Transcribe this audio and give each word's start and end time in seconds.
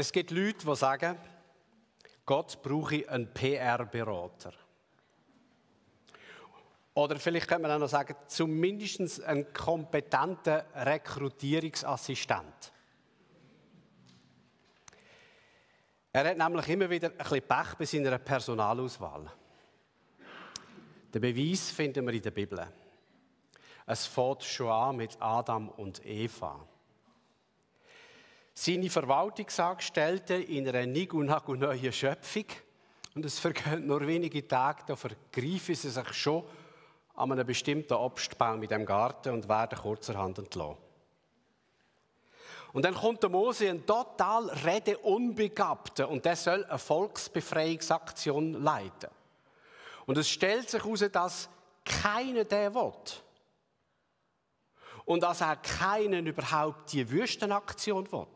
Es 0.00 0.12
gibt 0.12 0.30
Leute, 0.30 0.64
die 0.64 0.76
sagen, 0.76 1.18
Gott 2.24 2.62
brauche 2.62 3.08
einen 3.08 3.34
PR-Berater. 3.34 4.52
Oder 6.94 7.16
vielleicht 7.16 7.48
könnte 7.48 7.62
man 7.62 7.72
auch 7.72 7.80
noch 7.80 7.88
sagen, 7.88 8.14
zumindest 8.28 9.20
einen 9.24 9.52
kompetenten 9.52 10.62
Rekrutierungsassistent. 10.72 12.72
Er 16.12 16.30
hat 16.30 16.38
nämlich 16.38 16.68
immer 16.68 16.88
wieder 16.88 17.08
ein 17.08 17.16
bisschen 17.16 17.42
Pech 17.42 17.74
bei 17.76 17.84
seiner 17.84 18.18
Personalauswahl. 18.18 19.32
Den 21.12 21.20
Beweis 21.20 21.72
finden 21.72 22.06
wir 22.06 22.14
in 22.14 22.22
der 22.22 22.30
Bibel. 22.30 22.64
Es 23.84 24.06
fängt 24.06 24.44
schon 24.44 24.68
an 24.68 24.94
mit 24.94 25.20
Adam 25.20 25.70
und 25.70 26.06
Eva. 26.06 26.68
Seine 28.60 28.90
Verwaltungsangestellten 28.90 30.42
in 30.42 30.68
einer 30.68 30.84
Nigunagu 30.84 31.54
neuen 31.54 31.92
Schöpfung. 31.92 32.46
Und 33.14 33.24
es 33.24 33.38
vergehen 33.38 33.86
nur 33.86 34.04
wenige 34.04 34.48
Tage, 34.48 34.82
da 34.84 34.96
vergreifen 34.96 35.76
sie 35.76 35.88
sich 35.88 36.12
schon 36.14 36.42
an 37.14 37.30
einem 37.30 37.46
bestimmten 37.46 37.92
Obstbaum 37.92 38.60
in 38.64 38.68
dem 38.68 38.84
Garten 38.84 39.32
und 39.32 39.48
werden 39.48 39.78
kurzerhand 39.78 40.38
entlassen. 40.38 40.76
Und 42.72 42.84
dann 42.84 42.94
kommt 42.94 43.22
der 43.22 43.30
Mose, 43.30 43.70
ein 43.70 43.86
total 43.86 44.48
redeunbegabter, 44.48 46.08
und 46.08 46.24
der 46.24 46.34
soll 46.34 46.64
eine 46.64 46.80
Volksbefreiungsaktion 46.80 48.64
leiten. 48.64 49.10
Und 50.04 50.18
es 50.18 50.28
stellt 50.28 50.68
sich 50.68 50.82
heraus, 50.82 51.04
dass 51.12 51.48
keiner 51.84 52.42
der 52.42 52.74
will. 52.74 52.92
Und 55.08 55.22
dass 55.22 55.40
auch 55.40 55.56
keinen 55.62 56.26
überhaupt 56.26 56.92
die 56.92 57.10
Wüstenaktion 57.10 58.12
will. 58.12 58.26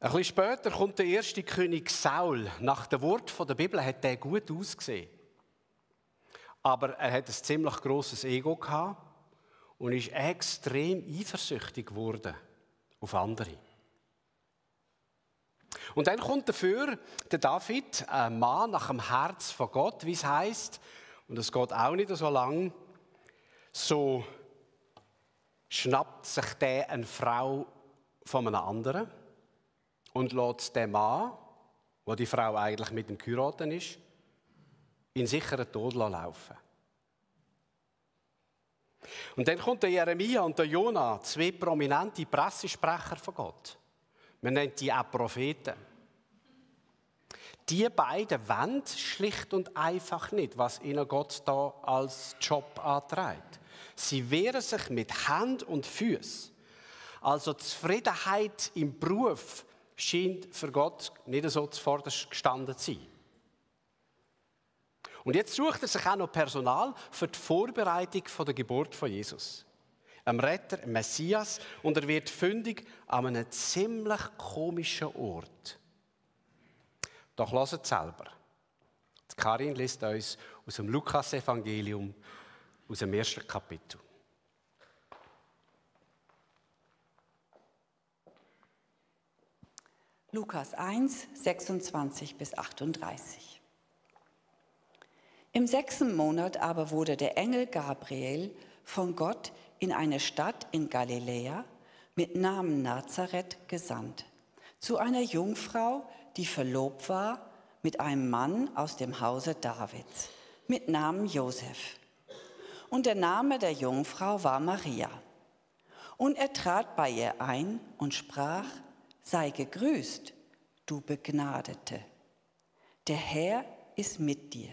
Ein 0.00 0.10
bisschen 0.10 0.24
später 0.24 0.72
kommt 0.72 0.98
der 0.98 1.06
erste 1.06 1.44
König 1.44 1.88
Saul. 1.90 2.50
Nach 2.58 2.88
dem 2.88 3.00
Wort 3.02 3.32
der 3.48 3.54
Bibel 3.54 3.84
hat 3.84 4.04
er 4.04 4.16
gut 4.16 4.50
ausgesehen. 4.50 5.08
Aber 6.60 6.94
er 6.94 7.12
hat 7.12 7.28
ein 7.28 7.32
ziemlich 7.32 7.76
großes 7.76 8.24
Ego 8.24 8.56
gehabt 8.56 9.00
und 9.78 9.92
ist 9.92 10.08
extrem 10.08 11.04
eifersüchtig 11.08 11.86
geworden 11.86 12.34
auf 12.98 13.14
andere. 13.14 13.56
Und 15.94 16.08
dann 16.08 16.18
kommt 16.18 16.48
dafür 16.48 16.98
der 17.30 17.38
David, 17.38 18.08
ein 18.08 18.40
Mann 18.40 18.72
nach 18.72 18.88
dem 18.88 19.08
Herz 19.08 19.52
von 19.52 19.70
Gott, 19.70 20.04
wie 20.04 20.14
es 20.14 20.24
heißt, 20.24 20.80
und 21.28 21.38
es 21.38 21.50
geht 21.50 21.72
auch 21.72 21.94
nicht 21.94 22.08
so 22.08 22.28
lang, 22.28 22.72
so 23.72 24.24
schnappt 25.68 26.26
sich 26.26 26.54
der 26.54 26.90
eine 26.90 27.04
Frau 27.04 27.66
von 28.24 28.46
einem 28.46 28.56
anderen 28.56 29.10
und 30.12 30.32
lässt 30.32 30.74
den 30.74 30.90
Mann, 30.90 31.32
wo 32.04 32.14
die 32.14 32.26
Frau 32.26 32.54
eigentlich 32.56 32.90
mit 32.92 33.08
dem 33.08 33.18
geheiratet 33.18 33.72
ist, 33.72 33.98
in 35.14 35.26
sicheren 35.26 35.70
Tod 35.70 35.94
laufen. 35.94 36.56
Und 39.36 39.46
dann 39.46 39.58
kommt 39.58 39.82
der 39.82 39.90
Jeremia 39.90 40.42
und 40.42 40.58
der 40.58 40.66
Jona, 40.66 41.20
zwei 41.20 41.52
prominente 41.52 42.26
Pressesprecher 42.26 43.16
von 43.16 43.34
Gott. 43.34 43.78
Man 44.40 44.54
nennt 44.54 44.80
die 44.80 44.92
auch 44.92 45.10
Propheten. 45.10 45.74
Die 47.68 47.88
beiden 47.88 48.48
wollen 48.48 48.82
schlicht 48.86 49.52
und 49.52 49.76
einfach 49.76 50.30
nicht, 50.30 50.56
was 50.56 50.80
ihnen 50.82 51.06
Gott 51.08 51.42
da 51.46 51.74
als 51.82 52.36
Job 52.40 52.78
antreibt. 52.84 53.58
Sie 53.96 54.30
wehren 54.30 54.60
sich 54.60 54.88
mit 54.90 55.28
Hand 55.28 55.64
und 55.64 55.84
Füßen. 55.84 56.54
Also 57.22 57.54
Zufriedenheit 57.54 58.70
im 58.74 58.96
Beruf 58.98 59.64
scheint 59.96 60.54
für 60.54 60.70
Gott 60.70 61.10
nicht 61.26 61.48
so 61.50 61.66
zuvorderst 61.66 62.30
gestanden 62.30 62.76
zu 62.76 62.92
sein. 62.92 63.06
Und 65.24 65.34
jetzt 65.34 65.54
sucht 65.54 65.82
er 65.82 65.88
sich 65.88 66.06
auch 66.06 66.14
noch 66.14 66.30
Personal 66.30 66.94
für 67.10 67.26
die 67.26 67.36
Vorbereitung 67.36 68.22
der 68.46 68.54
Geburt 68.54 68.94
von 68.94 69.10
Jesus. 69.10 69.66
Ein 70.24 70.38
Retter, 70.38 70.80
ein 70.84 70.92
Messias, 70.92 71.58
und 71.82 71.96
er 71.96 72.06
wird 72.06 72.30
fündig 72.30 72.86
an 73.08 73.26
einem 73.26 73.50
ziemlich 73.50 74.20
komischen 74.38 75.08
Ort. 75.16 75.80
Doch 77.36 77.52
lasst 77.52 77.84
selber. 77.86 78.26
Die 79.30 79.36
Karin 79.36 79.74
liest 79.74 80.02
uns 80.02 80.38
aus 80.66 80.76
dem 80.76 80.88
Lukas-Evangelium, 80.88 82.14
aus 82.88 82.98
dem 83.00 83.12
ersten 83.12 83.46
Kapitel. 83.46 84.00
Lukas 90.32 90.74
1, 90.74 91.28
26 91.34 92.36
bis 92.36 92.56
38. 92.56 93.60
Im 95.52 95.66
sechsten 95.66 96.14
Monat 96.14 96.58
aber 96.58 96.90
wurde 96.90 97.16
der 97.16 97.38
Engel 97.38 97.66
Gabriel 97.66 98.54
von 98.84 99.16
Gott 99.16 99.52
in 99.78 99.92
eine 99.92 100.20
Stadt 100.20 100.66
in 100.72 100.90
Galiläa 100.90 101.64
mit 102.14 102.36
Namen 102.36 102.82
Nazareth 102.82 103.56
gesandt, 103.68 104.26
zu 104.78 104.98
einer 104.98 105.22
Jungfrau, 105.22 106.06
die 106.36 106.46
verlobt 106.46 107.08
war 107.08 107.50
mit 107.82 108.00
einem 108.00 108.28
Mann 108.28 108.74
aus 108.76 108.96
dem 108.96 109.20
Hause 109.20 109.54
Davids, 109.54 110.28
mit 110.66 110.88
Namen 110.88 111.26
Josef. 111.26 111.98
Und 112.90 113.06
der 113.06 113.14
Name 113.14 113.58
der 113.58 113.72
Jungfrau 113.72 114.42
war 114.42 114.60
Maria. 114.60 115.10
Und 116.16 116.36
er 116.36 116.52
trat 116.52 116.96
bei 116.96 117.10
ihr 117.10 117.40
ein 117.40 117.80
und 117.98 118.14
sprach, 118.14 118.66
sei 119.22 119.50
gegrüßt, 119.50 120.32
du 120.86 121.00
Begnadete. 121.00 122.00
Der 123.06 123.16
Herr 123.16 123.64
ist 123.96 124.18
mit 124.18 124.54
dir. 124.54 124.72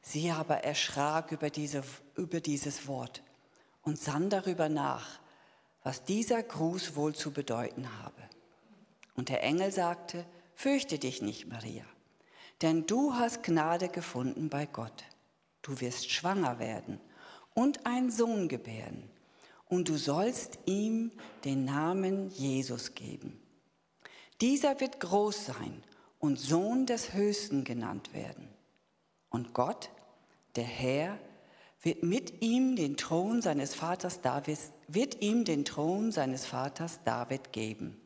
Sie 0.00 0.30
aber 0.30 0.58
erschrak 0.58 1.32
über, 1.32 1.50
diese, 1.50 1.82
über 2.14 2.40
dieses 2.40 2.86
Wort 2.86 3.22
und 3.82 3.98
sann 3.98 4.30
darüber 4.30 4.68
nach, 4.68 5.20
was 5.82 6.04
dieser 6.04 6.42
Gruß 6.42 6.96
wohl 6.96 7.14
zu 7.14 7.32
bedeuten 7.32 7.88
habe. 8.02 8.22
Und 9.16 9.28
der 9.28 9.42
Engel 9.42 9.72
sagte, 9.72 10.24
fürchte 10.54 10.98
dich 10.98 11.22
nicht, 11.22 11.48
Maria, 11.48 11.84
denn 12.62 12.86
du 12.86 13.14
hast 13.14 13.42
Gnade 13.42 13.88
gefunden 13.88 14.48
bei 14.48 14.66
Gott. 14.66 15.04
Du 15.62 15.80
wirst 15.80 16.10
schwanger 16.10 16.58
werden 16.58 17.00
und 17.54 17.86
einen 17.86 18.10
Sohn 18.10 18.48
gebären, 18.48 19.10
und 19.68 19.88
du 19.88 19.96
sollst 19.96 20.60
ihm 20.66 21.10
den 21.44 21.64
Namen 21.64 22.30
Jesus 22.30 22.94
geben. 22.94 23.40
Dieser 24.40 24.78
wird 24.80 25.00
groß 25.00 25.46
sein 25.46 25.82
und 26.20 26.38
Sohn 26.38 26.86
des 26.86 27.14
Höchsten 27.14 27.64
genannt 27.64 28.12
werden. 28.14 28.48
Und 29.28 29.54
Gott 29.54 29.90
der 30.54 30.64
Herr 30.64 31.18
wird 31.82 32.02
mit 32.02 32.42
ihm 32.42 32.76
den 32.76 32.96
Thron 32.96 33.42
seines 33.42 33.74
Vaters 33.74 34.20
David, 34.20 34.58
wird 34.88 35.20
ihm 35.20 35.44
den 35.44 35.64
Thron 35.64 36.12
seines 36.12 36.46
Vaters 36.46 37.00
David 37.04 37.52
geben. 37.52 38.00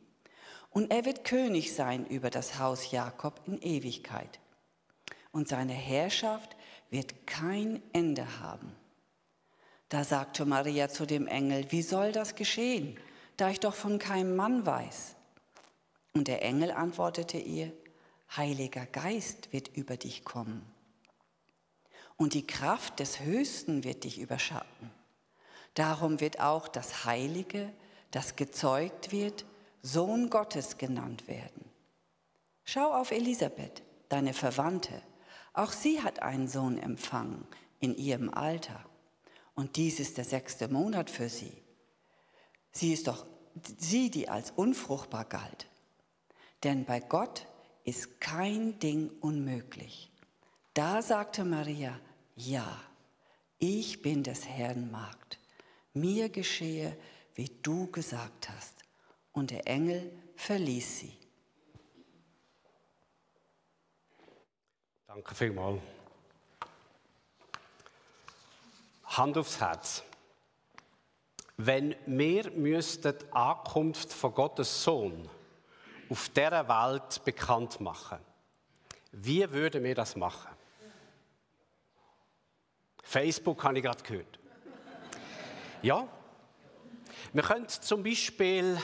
Und 0.71 0.91
er 0.91 1.05
wird 1.05 1.25
König 1.25 1.75
sein 1.75 2.07
über 2.07 2.31
das 2.31 2.59
Haus 2.59 2.91
Jakob 2.91 3.41
in 3.47 3.61
Ewigkeit. 3.61 4.41
Und 5.33 5.49
seine 5.49 5.73
Herrschaft 5.73 6.57
wird 6.91 7.27
kein 7.27 7.83
Ende 7.93 8.41
haben. 8.41 8.75
Da 9.89 10.05
sagte 10.05 10.45
Maria 10.45 10.89
zu 10.89 11.07
dem 11.07 11.27
Engel, 11.27 11.71
wie 11.73 11.83
soll 11.83 12.13
das 12.13 12.37
geschehen, 12.37 12.99
da 13.37 13.51
ich 13.51 13.61
doch 13.61 13.75
von 13.75 13.99
keinem 13.99 14.37
Mann 14.37 14.65
weiß? 14.65 15.17
Und 16.15 16.29
der 16.29 16.43
Engel 16.43 16.71
antwortete 16.71 17.39
ihr, 17.39 17.73
Heiliger 18.37 18.87
Geist 18.87 19.53
wird 19.53 19.69
über 19.77 19.97
dich 19.97 20.25
kommen 20.25 20.65
und 22.21 22.35
die 22.35 22.47
Kraft 22.47 23.01
des 23.01 23.21
Höchsten 23.21 23.83
wird 23.83 24.05
dich 24.05 24.19
überschatten. 24.19 24.91
Darum 25.73 26.21
wird 26.21 26.39
auch 26.39 26.69
das 26.69 27.07
Heilige, 27.07 27.73
das 28.11 28.37
gezeugt 28.37 29.11
wird, 29.11 29.47
Sohn 29.83 30.31
Gottes 30.31 30.79
genannt 30.79 31.29
werden. 31.29 31.65
Schau 32.65 32.93
auf 32.93 33.11
Elisabeth, 33.11 33.83
deine 34.09 34.35
Verwandte. 34.35 35.03
Auch 35.53 35.73
sie 35.73 36.03
hat 36.03 36.23
einen 36.23 36.49
Sohn 36.49 36.79
empfangen 36.79 37.47
in 37.81 37.97
ihrem 37.97 38.33
Alter. 38.33 38.85
Und 39.55 39.77
dies 39.77 40.01
ist 40.01 40.19
der 40.19 40.25
sechste 40.25 40.69
Monat 40.69 41.11
für 41.11 41.29
sie. 41.29 41.63
Sie 42.73 42.93
ist 42.93 43.09
doch 43.09 43.27
sie, 43.79 44.11
die 44.11 44.29
als 44.29 44.53
unfruchtbar 44.53 45.25
galt. 45.25 45.69
Denn 46.63 46.85
bei 46.85 47.01
Gott 47.01 47.47
ist 47.85 48.21
kein 48.21 48.79
Ding 48.79 49.11
unmöglich. 49.21 50.13
Da 50.75 51.03
sagte 51.03 51.45
Maria, 51.45 51.99
ja, 52.37 52.81
ich 53.59 54.03
bin 54.03 54.23
des 54.23 54.47
Herrn 54.47 54.91
Magd. 54.91 55.39
Mir 55.93 56.29
geschehe, 56.29 56.97
wie 57.35 57.51
du 57.63 57.91
gesagt 57.91 58.49
hast. 58.49 58.80
Und 59.33 59.51
der 59.51 59.67
Engel 59.67 60.11
verließ 60.37 60.99
sie. 60.99 61.17
Danke 65.07 65.35
vielmals. 65.35 65.81
Hand 69.05 69.37
aufs 69.37 69.61
Herz. 69.61 70.05
Wenn 71.57 71.95
wir 72.07 72.45
die 72.51 73.33
Ankunft 73.33 74.13
von 74.13 74.33
Gottes 74.33 74.83
Sohn 74.83 75.29
auf 76.09 76.29
dieser 76.31 76.69
Welt 76.69 77.23
bekannt 77.25 77.81
machen, 77.81 78.19
wie 79.13 79.51
würden 79.51 79.83
wir 79.83 79.95
das 79.95 80.17
machen? 80.17 80.49
Facebook 83.03 83.63
habe 83.65 83.79
ich 83.79 83.85
gerade 83.85 84.03
gehört. 84.03 84.39
Ja, 85.83 86.07
wir 87.33 87.43
können 87.43 87.69
zum 87.69 88.03
Beispiel 88.05 88.79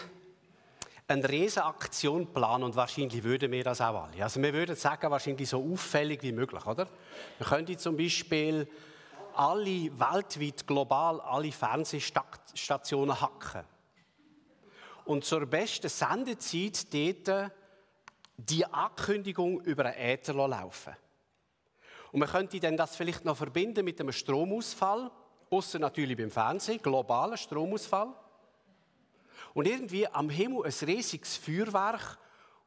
eine 1.08 1.28
Riesenaktion 1.28 2.32
planen 2.32 2.64
und 2.64 2.74
wahrscheinlich 2.74 3.22
würden 3.22 3.52
wir 3.52 3.62
das 3.62 3.80
auch 3.80 4.04
alle. 4.04 4.22
Also 4.22 4.42
wir 4.42 4.52
würden 4.52 4.74
sagen, 4.74 5.10
wahrscheinlich 5.10 5.48
so 5.48 5.62
auffällig 5.72 6.22
wie 6.22 6.32
möglich, 6.32 6.66
oder? 6.66 6.88
Wir 7.38 7.46
könnten 7.46 7.78
zum 7.78 7.96
Beispiel 7.96 8.68
alle 9.34 9.90
weltweit, 9.98 10.66
global, 10.66 11.20
alle 11.20 11.52
Fernsehstationen 11.52 13.20
hacken. 13.20 13.62
Und 15.04 15.24
zur 15.24 15.46
besten 15.46 15.88
Sendezeit 15.88 16.92
dort 16.92 17.52
die 18.36 18.66
Ankündigung 18.66 19.60
über 19.60 19.84
einen 19.84 19.98
Äther 19.98 20.34
laufen. 20.34 20.94
Und 22.10 22.20
man 22.20 22.28
könnte 22.28 22.58
dann 22.58 22.76
das 22.76 22.96
vielleicht 22.96 23.24
noch 23.24 23.36
verbinden 23.36 23.84
mit 23.84 24.00
einem 24.00 24.12
Stromausfall, 24.12 25.10
außer 25.50 25.78
natürlich 25.78 26.16
beim 26.16 26.30
Fernsehen, 26.30 26.82
globalen 26.82 27.36
Stromausfall. 27.36 28.08
Und 29.56 29.66
irgendwie 29.66 30.06
am 30.06 30.28
Himmel 30.28 30.66
ein 30.66 30.86
riesiges 30.86 31.38
Feuerwerk 31.38 32.18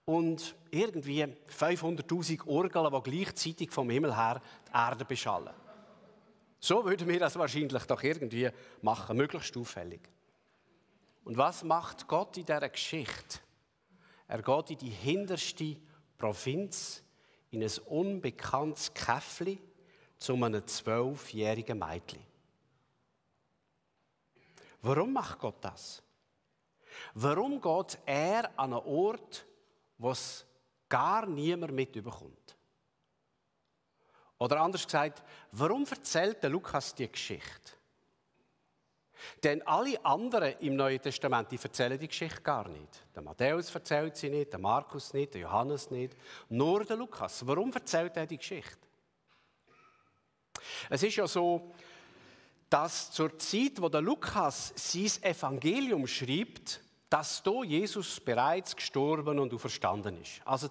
und 0.06 0.56
irgendwie 0.71 1.24
500.000 1.24 2.47
Orgeln, 2.47 2.91
die 2.91 3.12
gleichzeitig 3.12 3.71
vom 3.71 3.91
Himmel 3.91 4.18
her 4.18 4.41
die 4.68 4.75
Erde 4.75 5.06
beschallen. 5.06 5.53
So 6.59 6.83
würden 6.83 7.07
wir 7.07 7.19
das 7.19 7.38
wahrscheinlich 7.38 7.83
doch 7.83 8.01
irgendwie 8.01 8.50
machen, 8.81 9.18
möglichst 9.18 9.56
auffällig. 9.56 10.01
Und 11.25 11.38
was 11.38 11.63
macht 11.63 12.07
Gott 12.07 12.36
in 12.38 12.45
dieser 12.47 12.69
Geschichte? 12.69 13.38
Er 14.27 14.41
geht 14.41 14.71
in 14.71 14.77
die 14.80 14.89
hinterste 14.89 15.77
Provinz, 16.18 17.03
in 17.51 17.62
ein 17.62 17.77
unbekanntes 17.86 18.91
Käffli, 18.95 19.62
zu 20.18 20.33
einem 20.44 20.65
zwölfjährigen 20.65 21.77
Mädchen. 21.77 22.24
Warum 24.81 25.13
macht 25.13 25.38
Gott 25.38 25.57
das? 25.62 26.01
Warum 27.13 27.62
geht 27.62 27.98
er 28.06 28.46
an 28.57 28.74
einen 28.74 28.84
Ort, 28.86 29.46
wo 29.98 30.12
es 30.12 30.46
gar 30.88 31.25
niemand 31.25 31.74
mitbekommt? 31.74 32.57
Oder 34.38 34.62
anders 34.62 34.86
gesagt, 34.86 35.22
warum 35.51 35.86
erzählt 35.86 36.42
der 36.42 36.50
Lukas 36.50 36.96
die 36.96 37.12
Geschichte? 37.12 37.74
Denn 39.44 39.62
alle 39.68 40.04
anderen 40.06 40.54
im 40.60 40.78
Neuen 40.78 41.01
Testament, 41.01 41.51
die 41.51 41.60
erzählen 41.62 42.00
die 42.00 42.07
Geschichte 42.07 42.42
gar 42.42 42.68
nicht. 42.69 43.04
Der 43.13 43.22
Matthäus 43.22 43.74
erzählt 43.74 44.16
sie 44.16 44.30
nicht, 44.30 44.54
der 44.54 44.60
Markus 44.60 45.13
nicht, 45.13 45.34
der 45.34 45.42
Johannes 45.42 45.92
nicht, 45.92 46.16
nur 46.48 46.86
der 46.86 46.96
Lukas. 46.96 47.46
Warum 47.46 47.72
erzählt 47.74 48.16
er 48.16 48.25
die 48.25 48.38
Geschichte? 48.38 48.88
Es 50.90 51.04
ist 51.04 51.16
ja 51.16 51.28
so, 51.28 51.74
dass 52.69 53.12
zur 53.12 53.38
Zeit, 53.38 53.81
wo 53.81 53.90
der 53.90 54.01
Lukas 54.01 54.74
sein 54.75 55.24
Evangelium 55.24 56.06
schreibt, 56.07 56.81
dass 57.10 57.42
da 57.42 57.64
Jesus 57.64 58.20
bereits 58.20 58.76
gestorben 58.76 59.40
und 59.40 59.54
auferstanden 59.54 60.22
ist. 60.22 60.42
Also 60.46 60.70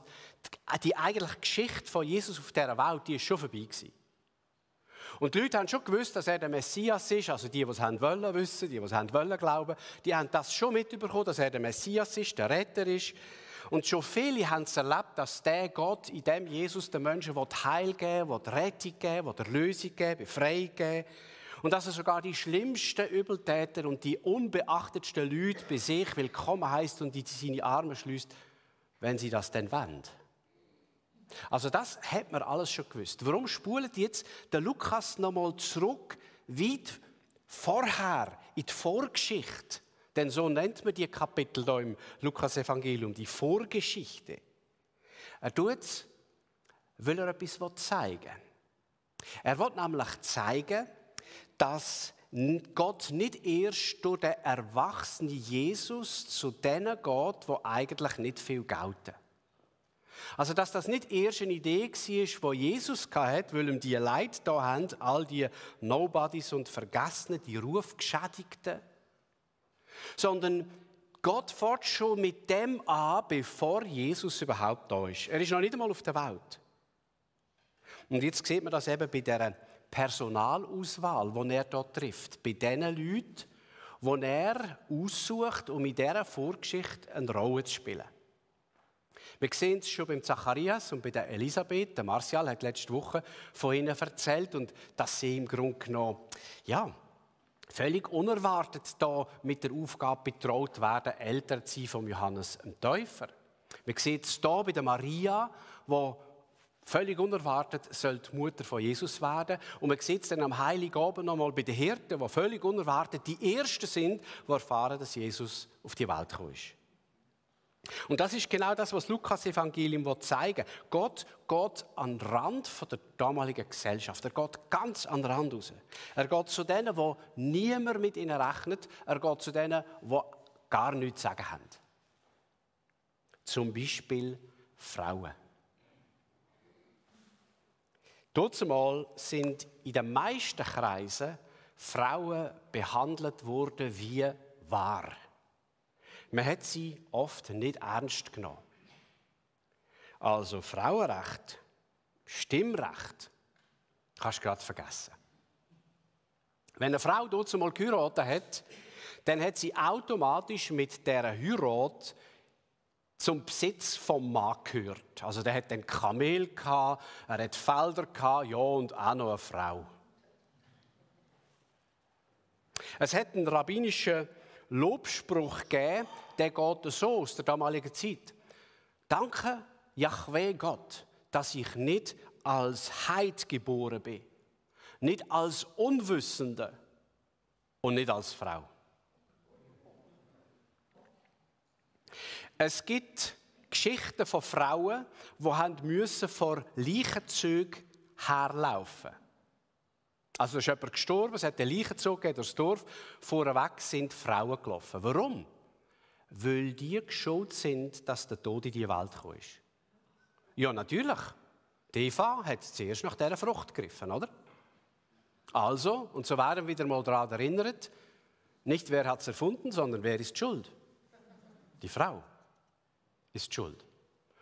die 0.85 0.97
eigentliche 0.97 1.41
Geschichte 1.41 1.91
von 1.91 2.07
Jesus 2.07 2.39
auf 2.39 2.53
dieser 2.53 2.79
Welt, 2.79 3.03
die 3.09 3.17
ist 3.17 3.23
schon 3.23 3.39
vorbei 3.39 3.59
gewesen. 3.59 3.93
Und 5.19 5.35
die 5.35 5.41
Leute 5.41 5.59
haben 5.59 5.67
schon 5.67 5.83
gewusst, 5.83 6.15
dass 6.15 6.29
er 6.29 6.39
der 6.39 6.49
Messias 6.49 7.11
ist. 7.11 7.31
Also 7.31 7.49
die, 7.49 7.65
die 7.65 7.71
es 7.71 7.81
haben 7.81 8.01
wollen 8.01 8.33
wissen, 8.35 8.69
die, 8.69 8.79
die 8.79 8.85
es 8.85 8.93
haben 8.93 9.13
wollen 9.13 9.37
glauben, 9.37 9.75
die 10.05 10.15
haben 10.15 10.29
das 10.31 10.55
schon 10.55 10.75
mitbekommen, 10.75 11.25
dass 11.25 11.41
er 11.41 11.51
der 11.51 11.61
Messias 11.61 12.17
ist, 12.17 12.39
der 12.39 12.51
Retter 12.51 12.87
ist. 12.87 13.15
Und 13.71 13.85
schon 13.85 14.03
viele 14.03 14.49
haben 14.49 14.63
es 14.63 14.77
erlebt, 14.77 15.17
dass 15.17 15.43
der 15.43 15.69
Gott, 15.71 16.09
in 16.09 16.23
dem 16.23 16.47
Jesus 16.47 16.91
den 16.91 17.03
Menschen 17.03 17.35
Heil 17.65 17.95
geben 17.95 18.31
will, 18.31 18.41
Rettung 18.47 18.95
geben 18.99 19.27
will, 19.27 19.47
Lösung 19.53 19.97
geben, 19.97 20.19
Befreiung 20.19 20.71
geben 20.75 21.05
und 21.63 21.73
dass 21.73 21.87
er 21.87 21.93
sogar 21.93 22.23
die 22.23 22.35
schlimmsten 22.35 23.09
Übeltäter 23.09 23.87
und 23.87 24.05
die 24.05 24.19
unbeachtetsten 24.19 25.31
Leute 25.31 25.65
bei 25.69 25.77
sich 25.77 26.17
willkommen 26.17 26.71
heißt 26.71 27.03
und 27.03 27.15
die 27.15 27.25
seine 27.27 27.65
Arme 27.65 27.97
schließt, 27.97 28.35
wenn 29.01 29.19
sie 29.19 29.31
das 29.31 29.51
denn 29.51 29.71
wollen. 29.71 30.03
Also 31.51 31.71
das 31.71 32.01
hat 32.01 32.33
man 32.33 32.43
alles 32.43 32.71
schon 32.71 32.89
gewusst. 32.89 33.25
Warum 33.25 33.47
spult 33.47 33.97
jetzt 33.97 34.27
der 34.53 34.61
Lukas 34.61 35.19
nochmal 35.19 35.55
zurück, 35.57 36.17
weit 36.47 37.01
vorher 37.47 38.39
in 38.55 38.65
die 38.65 38.73
Vorgeschichte? 38.73 39.81
Denn 40.17 40.31
so 40.31 40.49
nennt 40.49 40.85
man 40.85 40.95
die 40.95 41.07
Kapitel 41.07 41.65
da 41.65 41.81
im 41.81 41.97
Lukas-Evangelium, 42.21 43.15
die 43.15 43.27
Vorgeschichte. 43.27 44.41
Er 45.41 45.55
tut 45.55 45.79
es, 45.79 46.07
weil 46.97 47.19
er 47.19 47.29
etwas 47.29 47.59
zeigen 47.77 48.23
will. 48.23 48.33
Er 49.43 49.59
will 49.59 49.71
nämlich 49.77 50.21
zeigen, 50.23 50.89
dass 51.59 52.15
Gott 52.75 53.11
nicht 53.11 53.45
erst 53.45 54.05
durch 54.05 54.21
den 54.21 54.35
erwachsenen 54.43 55.31
Jesus 55.31 56.29
zu 56.29 56.51
denen 56.51 56.97
geht, 56.97 57.49
wo 57.49 57.61
eigentlich 57.63 58.19
nicht 58.19 58.39
viel 58.39 58.65
gelten. 58.65 59.15
Also, 60.37 60.53
dass 60.53 60.73
das 60.73 60.89
nicht 60.89 61.11
erst 61.13 61.43
eine 61.43 61.53
Idee 61.53 61.91
war, 61.91 62.53
die 62.53 62.59
Jesus 62.59 63.09
hatte, 63.15 63.57
weil 63.57 63.69
ihm 63.69 63.81
die 63.81 63.95
Leute 63.95 64.41
da 64.45 64.63
haben, 64.63 64.89
all 64.99 65.25
die 65.25 65.49
Nobodies 65.81 66.53
und 66.53 66.69
Vergessenen, 66.69 67.41
die 67.43 67.57
Rufgeschädigten, 67.57 68.81
sondern 70.17 70.71
Gott 71.23 71.51
fährt 71.51 71.85
schon 71.85 72.21
mit 72.21 72.49
dem 72.49 72.87
an, 72.89 73.25
bevor 73.29 73.85
Jesus 73.85 74.41
überhaupt 74.43 74.91
da 74.91 75.09
ist. 75.09 75.29
Er 75.29 75.41
ist 75.41 75.51
noch 75.51 75.61
nicht 75.61 75.73
einmal 75.73 75.91
auf 75.91 76.03
der 76.03 76.15
Welt. 76.15 76.61
Und 78.09 78.23
jetzt 78.23 78.45
sieht 78.47 78.63
man 78.63 78.71
das 78.71 78.89
eben 78.89 79.11
bei 79.11 79.21
dieser 79.21 79.55
Personalauswahl, 79.91 81.33
die 81.33 81.55
er 81.55 81.65
dort 81.65 81.95
trifft, 81.95 82.43
bei 82.43 82.53
den 82.53 82.83
Leuten, 82.83 83.45
die 84.01 84.27
er 84.27 84.79
aussucht, 84.91 85.71
um 85.71 85.85
in 85.85 85.95
dieser 85.95 86.25
Vorgeschichte 86.25 87.13
eine 87.15 87.31
Rolle 87.33 87.65
zu 87.65 87.75
spielen. 87.75 88.05
Wir 89.41 89.51
sehen 89.53 89.79
es 89.79 89.89
schon 89.89 90.07
beim 90.07 90.23
Zacharias 90.23 90.93
und 90.93 91.03
bei 91.03 91.11
der 91.11 91.29
Elisabeth. 91.29 91.97
Der 91.97 92.05
Martial 92.05 92.49
hat 92.49 92.63
letzte 92.63 92.93
Woche 92.93 93.23
von 93.53 93.75
ihnen 93.75 93.89
erzählt 93.89 94.55
und 94.57 94.73
dass 94.97 95.21
sie 95.21 95.37
im 95.37 95.47
Grunde 95.47 95.79
genommen, 95.79 96.19
ja, 96.65 96.93
völlig 97.69 98.09
unerwartet 98.09 98.83
da 98.99 99.27
mit 99.45 99.63
der 99.63 99.73
Aufgabe 99.73 100.33
betraut 100.33 100.81
werden, 100.81 101.13
älter 101.19 101.65
zu 101.65 101.81
sein 101.81 101.89
von 101.89 102.09
Johannes 102.09 102.59
dem 102.59 102.81
Täufer. 102.81 103.29
Wir 103.85 103.95
sehen 103.97 104.21
es 104.23 104.41
hier 104.43 104.63
bei 104.65 104.73
der 104.73 104.83
Maria, 104.83 105.51
wo 105.87 106.21
Völlig 106.89 107.19
unerwartet 107.19 107.95
soll 107.95 108.19
die 108.19 108.35
Mutter 108.35 108.65
von 108.65 108.81
Jesus 108.81 109.21
werden. 109.21 109.59
Und 109.79 109.91
man 109.91 109.99
sieht 110.01 110.23
es 110.23 110.31
dann 110.31 110.41
am 110.41 110.57
Heiligen 110.57 110.99
Abend 110.99 111.27
nochmal 111.27 111.53
bei 111.53 111.61
den 111.61 111.75
Hirten, 111.75 112.19
die 112.19 112.29
völlig 112.31 112.65
unerwartet 112.65 113.27
die 113.27 113.57
Ersten 113.57 113.87
sind, 113.87 114.25
die 114.47 114.53
erfahren, 114.53 114.99
dass 114.99 115.15
Jesus 115.15 115.69
auf 115.83 115.95
die 115.95 116.09
Welt 116.09 116.31
gekommen 116.31 116.55
ist. 116.55 116.73
Und 118.09 118.19
das 118.19 118.33
ist 118.33 118.49
genau 118.49 118.75
das, 118.75 118.91
was 118.95 119.07
Lukas 119.07 119.45
Evangelium 119.45 120.19
zeigen 120.19 120.65
will. 120.65 120.73
Gott 120.89 121.27
geht 121.47 121.85
an 121.95 122.19
den 122.19 122.27
Rand 122.27 122.71
der 122.91 122.99
damaligen 123.19 123.69
Gesellschaft. 123.69 124.25
Er 124.25 124.31
geht 124.31 124.71
ganz 124.71 125.05
an 125.05 125.21
den 125.21 125.31
Rand 125.31 125.53
raus. 125.53 125.75
Er 126.15 126.27
geht 126.27 126.49
zu 126.49 126.65
denen, 126.65 126.97
wo 126.97 127.19
niemand 127.37 128.01
mit 128.01 128.17
ihnen 128.17 128.41
rechnet. 128.41 128.89
Er 129.05 129.21
geht 129.21 129.43
zu 129.43 129.53
denen, 129.53 129.85
die 130.01 130.21
gar 130.71 130.93
nichts 130.93 131.21
zu 131.21 131.29
sagen 131.29 131.51
haben. 131.51 131.69
Zum 133.45 133.75
Beispiel 133.75 134.39
Frauen. 134.79 135.35
Dazumal 138.33 139.07
sind 139.17 139.67
in 139.85 139.93
den 139.93 140.13
meisten 140.13 140.63
Kreisen 140.63 141.39
Frauen 141.77 142.51
behandelt 142.73 143.45
worden 143.45 143.97
wie 143.99 144.31
wahr. 144.69 145.13
Man 146.31 146.45
hat 146.45 146.63
sie 146.63 147.01
oft 147.11 147.51
nicht 147.51 147.77
ernst 147.77 148.33
genommen. 148.33 148.63
Also 150.21 150.61
Frauenrecht, 150.61 151.59
Stimmrecht, 152.25 153.31
kannst 154.19 154.39
du 154.39 154.43
gerade 154.43 154.63
vergessen. 154.63 155.15
Wenn 156.75 156.89
eine 156.89 156.99
Frau 156.99 157.27
dazumal 157.29 157.73
geheiratet 157.73 158.25
hat, 158.25 158.65
dann 159.25 159.43
hat 159.43 159.59
sie 159.59 159.75
automatisch 159.75 160.71
mit 160.71 161.07
der 161.07 161.25
Heirat 161.39 162.15
zum 163.19 163.45
Besitz 163.45 163.97
vom 163.97 164.33
Mann 164.33 164.57
gehört. 164.65 165.23
Also 165.23 165.43
der 165.43 165.53
hat 165.53 165.73
ein 165.73 165.85
Kamel 165.85 166.55
gehabt, 166.55 167.03
er 167.27 167.43
hat 167.43 167.57
Felder 167.57 168.07
gehabt, 168.07 168.47
ja 168.47 168.57
und 168.57 168.97
auch 168.97 169.15
noch 169.15 169.29
eine 169.29 169.39
Frau. 169.39 169.85
Es 172.99 173.13
hat 173.13 173.35
einen 173.35 173.49
rabbinischen 173.49 174.29
Lobspruch 174.71 175.63
gegeben, 175.63 176.07
der 176.39 176.51
geht 176.51 176.93
so 176.93 177.23
aus 177.23 177.35
der 177.35 177.45
damaligen 177.45 177.93
Zeit. 177.93 178.35
Danke, 179.09 179.65
Yahweh 179.97 180.55
Gott, 180.55 181.05
dass 181.31 181.55
ich 181.55 181.75
nicht 181.75 182.15
als 182.45 183.09
Heid 183.09 183.49
geboren 183.49 184.01
bin, 184.01 184.23
nicht 185.01 185.29
als 185.31 185.65
Unwissende 185.65 186.73
und 187.81 187.95
nicht 187.95 188.11
als 188.11 188.33
Frau. 188.33 188.69
Es 192.57 192.85
gibt 192.85 193.37
Geschichten 193.71 194.27
von 194.27 194.43
Frauen, 194.43 195.07
die 195.39 195.49
haben 195.49 195.77
müssen 195.83 196.29
vor 196.29 196.65
Leichenzügen 196.77 197.83
herlaufen. 198.17 199.11
Also 200.39 200.59
ist 200.59 200.67
jemand 200.67 200.93
gestorben, 200.93 201.35
es 201.35 201.43
hat 201.43 201.61
einen 201.61 201.77
Leichenzug 201.77 202.23
durchs 202.23 202.55
Dorf, 202.55 202.85
vorweg 203.21 203.81
sind 203.81 204.15
Frauen 204.15 204.63
gelaufen. 204.63 205.03
Warum? 205.03 205.47
Weil 206.31 206.73
die 206.75 207.05
geschaut 207.05 207.53
sind, 207.53 208.09
dass 208.09 208.27
der 208.27 208.41
Tod 208.41 208.67
in 208.67 208.73
die 208.73 208.89
Welt 208.89 209.13
gekommen 209.13 209.39
ist. 209.39 209.61
Ja, 210.55 210.73
natürlich. 210.73 211.19
Die 211.95 212.07
Eva 212.07 212.45
hat 212.45 212.63
zuerst 212.63 213.03
nach 213.03 213.15
dieser 213.15 213.37
Frucht 213.37 213.75
gegriffen, 213.75 214.13
oder? 214.13 214.29
Also, 215.53 216.11
und 216.13 216.27
so 216.27 216.37
werden 216.37 216.67
wir 216.67 216.77
wieder 216.77 216.87
mal 216.87 217.03
daran 217.03 217.31
erinnert, 217.33 217.91
nicht 218.65 218.91
wer 218.91 219.07
hat 219.07 219.21
es 219.23 219.29
erfunden, 219.29 219.73
sondern 219.73 220.03
wer 220.03 220.21
ist 220.21 220.37
schuld? 220.37 220.71
Die 221.83 221.89
Frau 221.89 222.23
ist 223.33 223.53
schuld. 223.53 223.85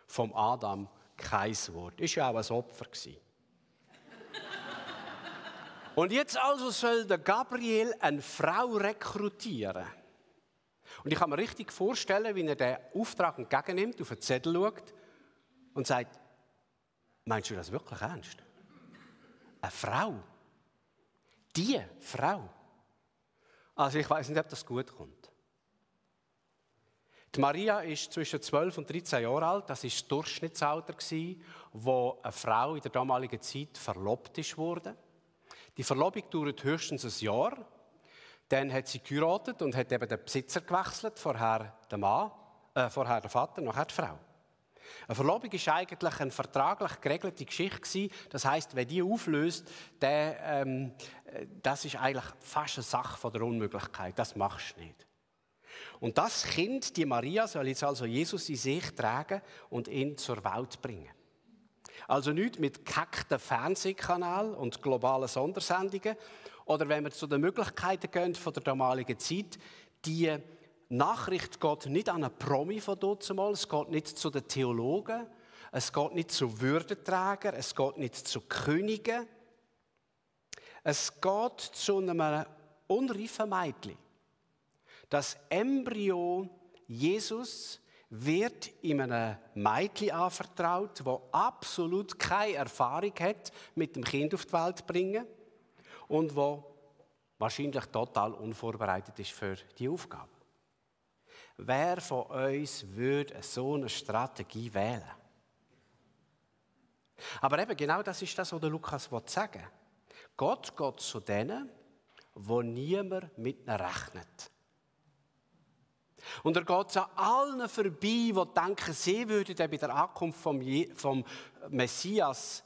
Vom 0.07 0.33
Adam 0.33 0.87
kein 1.15 1.55
Wort. 1.73 1.99
Ist 1.99 2.15
ja 2.15 2.29
auch 2.29 2.35
ein 2.35 2.55
Opfer 2.55 2.85
gewesen. 2.85 3.17
Und 5.95 6.11
jetzt 6.11 6.37
also 6.37 6.69
soll 6.69 7.05
der 7.05 7.17
Gabriel 7.17 7.93
eine 7.99 8.21
Frau 8.21 8.75
rekrutieren. 8.75 9.85
Und 11.03 11.11
ich 11.11 11.19
kann 11.19 11.29
mir 11.29 11.37
richtig 11.37 11.71
vorstellen, 11.71 12.35
wie 12.35 12.45
er 12.45 12.55
den 12.55 12.77
Auftrag 12.93 13.37
entgegennimmt, 13.37 14.01
auf 14.01 14.09
den 14.09 14.21
Zettel 14.21 14.53
schaut 14.53 14.93
und 15.73 15.85
sagt, 15.85 16.19
meinst 17.25 17.49
du 17.49 17.55
das 17.55 17.71
wirklich 17.71 18.01
ernst? 18.01 18.37
Eine 19.61 19.71
Frau? 19.71 20.15
Die 21.55 21.81
Frau? 21.99 22.49
Also 23.75 23.99
ich 23.99 24.09
weiß 24.09 24.29
nicht, 24.29 24.39
ob 24.39 24.49
das 24.49 24.65
gut 24.65 24.95
kommt. 24.95 25.31
Die 27.37 27.41
Maria 27.41 27.81
ist 27.81 28.11
zwischen 28.11 28.41
12 28.41 28.79
und 28.79 28.89
13 28.89 29.21
Jahre 29.21 29.45
alt. 29.45 29.69
Das 29.69 29.83
ist 29.83 30.01
das 30.01 30.07
Durchschnittsalter, 30.07 30.95
wo 31.71 32.17
eine 32.23 32.31
Frau 32.31 32.73
in 32.73 32.81
der 32.81 32.89
damaligen 32.89 33.39
Zeit 33.39 33.77
verlobt 33.77 34.57
worden. 34.57 34.95
Die 35.77 35.83
Verlobung 35.83 36.23
dauert 36.31 36.63
höchstens 36.63 37.05
ein 37.05 37.23
Jahr. 37.23 37.55
Dann 38.49 38.73
hat 38.73 38.87
sie 38.87 39.01
geheiratet 39.03 39.61
und 39.61 39.75
hat 39.75 39.91
eben 39.91 40.07
den 40.07 40.23
Besitzer 40.23 40.61
gewechselt, 40.61 41.19
vorher 41.19 41.77
der 41.91 41.97
Mann, 41.99 42.31
äh, 42.73 42.89
vorher 42.89 43.21
der 43.21 43.29
Vater, 43.29 43.61
nachher 43.61 43.85
die 43.85 43.93
Frau. 43.93 44.17
Eine 45.07 45.15
Verlobung 45.15 45.51
ist 45.51 45.69
eigentlich 45.69 46.19
eine 46.19 46.31
vertraglich 46.31 46.99
geregelte 47.01 47.45
Geschichte 47.45 48.09
Das 48.31 48.45
heißt, 48.45 48.75
wenn 48.75 48.87
die 48.87 49.03
auflöst, 49.03 49.69
der, 50.01 50.39
ähm, 50.43 50.91
das 51.61 51.85
ist 51.85 51.97
eigentlich 51.97 52.25
fast 52.39 52.77
eine 52.77 52.83
Sache 52.83 53.29
der 53.29 53.43
Unmöglichkeit. 53.43 54.17
Das 54.17 54.35
machst 54.35 54.75
du 54.75 54.81
nicht. 54.81 55.06
Und 55.99 56.17
das 56.17 56.43
Kind, 56.43 56.95
die 56.97 57.05
Maria, 57.05 57.47
soll 57.47 57.67
jetzt 57.67 57.83
also 57.83 58.05
Jesus 58.05 58.49
in 58.49 58.55
sich 58.55 58.95
tragen 58.95 59.41
und 59.69 59.87
ihn 59.87 60.17
zur 60.17 60.43
Welt 60.43 60.81
bringen. 60.81 61.09
Also 62.07 62.31
nicht 62.31 62.59
mit 62.59 62.85
gehackten 62.85 63.39
Fernsehkanal 63.39 64.53
und 64.53 64.81
globalen 64.81 65.27
Sondersendungen 65.27 66.15
oder 66.65 66.87
wenn 66.87 67.03
wir 67.03 67.11
zu 67.11 67.27
den 67.27 67.41
Möglichkeiten 67.41 68.11
gehen 68.11 68.35
von 68.35 68.53
der 68.53 68.63
damaligen 68.63 69.17
Zeit, 69.17 69.57
die 70.05 70.37
Nachricht 70.89 71.59
geht 71.59 71.85
nicht 71.87 72.09
an 72.09 72.23
einen 72.23 72.37
Promi 72.37 72.79
von 72.79 72.99
dort 72.99 73.27
mal, 73.33 73.51
es 73.51 73.67
geht 73.67 73.89
nicht 73.89 74.07
zu 74.07 74.29
den 74.29 74.47
Theologen, 74.47 75.27
es 75.71 75.91
geht 75.91 76.13
nicht 76.13 76.31
zu 76.31 76.61
Würdenträgern, 76.61 77.55
es 77.55 77.75
geht 77.75 77.97
nicht 77.97 78.15
zu 78.15 78.41
Königen, 78.41 79.27
es 80.83 81.19
geht 81.19 81.59
zu 81.59 81.97
einem 81.97 82.45
unreifen 82.87 83.49
Mädchen. 83.49 83.97
Das 85.09 85.37
Embryo 85.49 86.49
Jesus 86.87 87.81
wird 88.09 88.67
in 88.81 89.01
einem 89.01 89.37
Mädchen 89.55 90.11
anvertraut, 90.11 91.01
das 91.05 91.19
absolut 91.31 92.17
keine 92.17 92.53
Erfahrung 92.53 93.13
hat 93.19 93.51
mit 93.75 93.95
dem 93.95 94.03
Kind 94.03 94.33
auf 94.33 94.45
die 94.45 94.53
Welt 94.53 94.87
bringen 94.87 95.25
und 96.07 96.33
wo 96.35 96.63
wahrscheinlich 97.37 97.85
total 97.85 98.33
unvorbereitet 98.33 99.19
ist 99.19 99.31
für 99.31 99.55
die 99.77 99.89
Aufgabe. 99.89 100.29
Wer 101.57 101.99
von 101.99 102.23
uns 102.27 102.85
würde 102.87 103.41
so 103.41 103.75
eine 103.75 103.89
Strategie 103.89 104.73
wählen? 104.73 105.11
Aber 107.41 107.59
eben 107.59 107.75
genau 107.75 108.03
das 108.03 108.21
ist 108.21 108.37
das, 108.37 108.53
was 108.53 108.61
der 108.61 108.69
Lukas 108.69 109.09
sagen 109.25 109.61
will. 109.61 109.69
Gott 110.37 110.77
geht 110.77 110.99
zu 110.99 111.19
denen, 111.19 111.69
wo 112.35 112.61
niemand 112.61 113.35
mit 113.37 113.61
ihnen 113.61 113.75
rechnet. 113.75 114.51
Und 116.43 116.57
er 116.57 116.63
geht 116.63 116.97
an 116.97 117.09
allen 117.15 117.69
vorbei, 117.69 117.97
die 118.01 118.43
denken, 118.55 118.93
sie 118.93 119.27
würden 119.27 119.55
bei 119.55 119.77
der 119.77 119.95
Ankunft 119.95 120.39
vom, 120.39 120.61
vom 120.95 121.23
Messias 121.69 122.63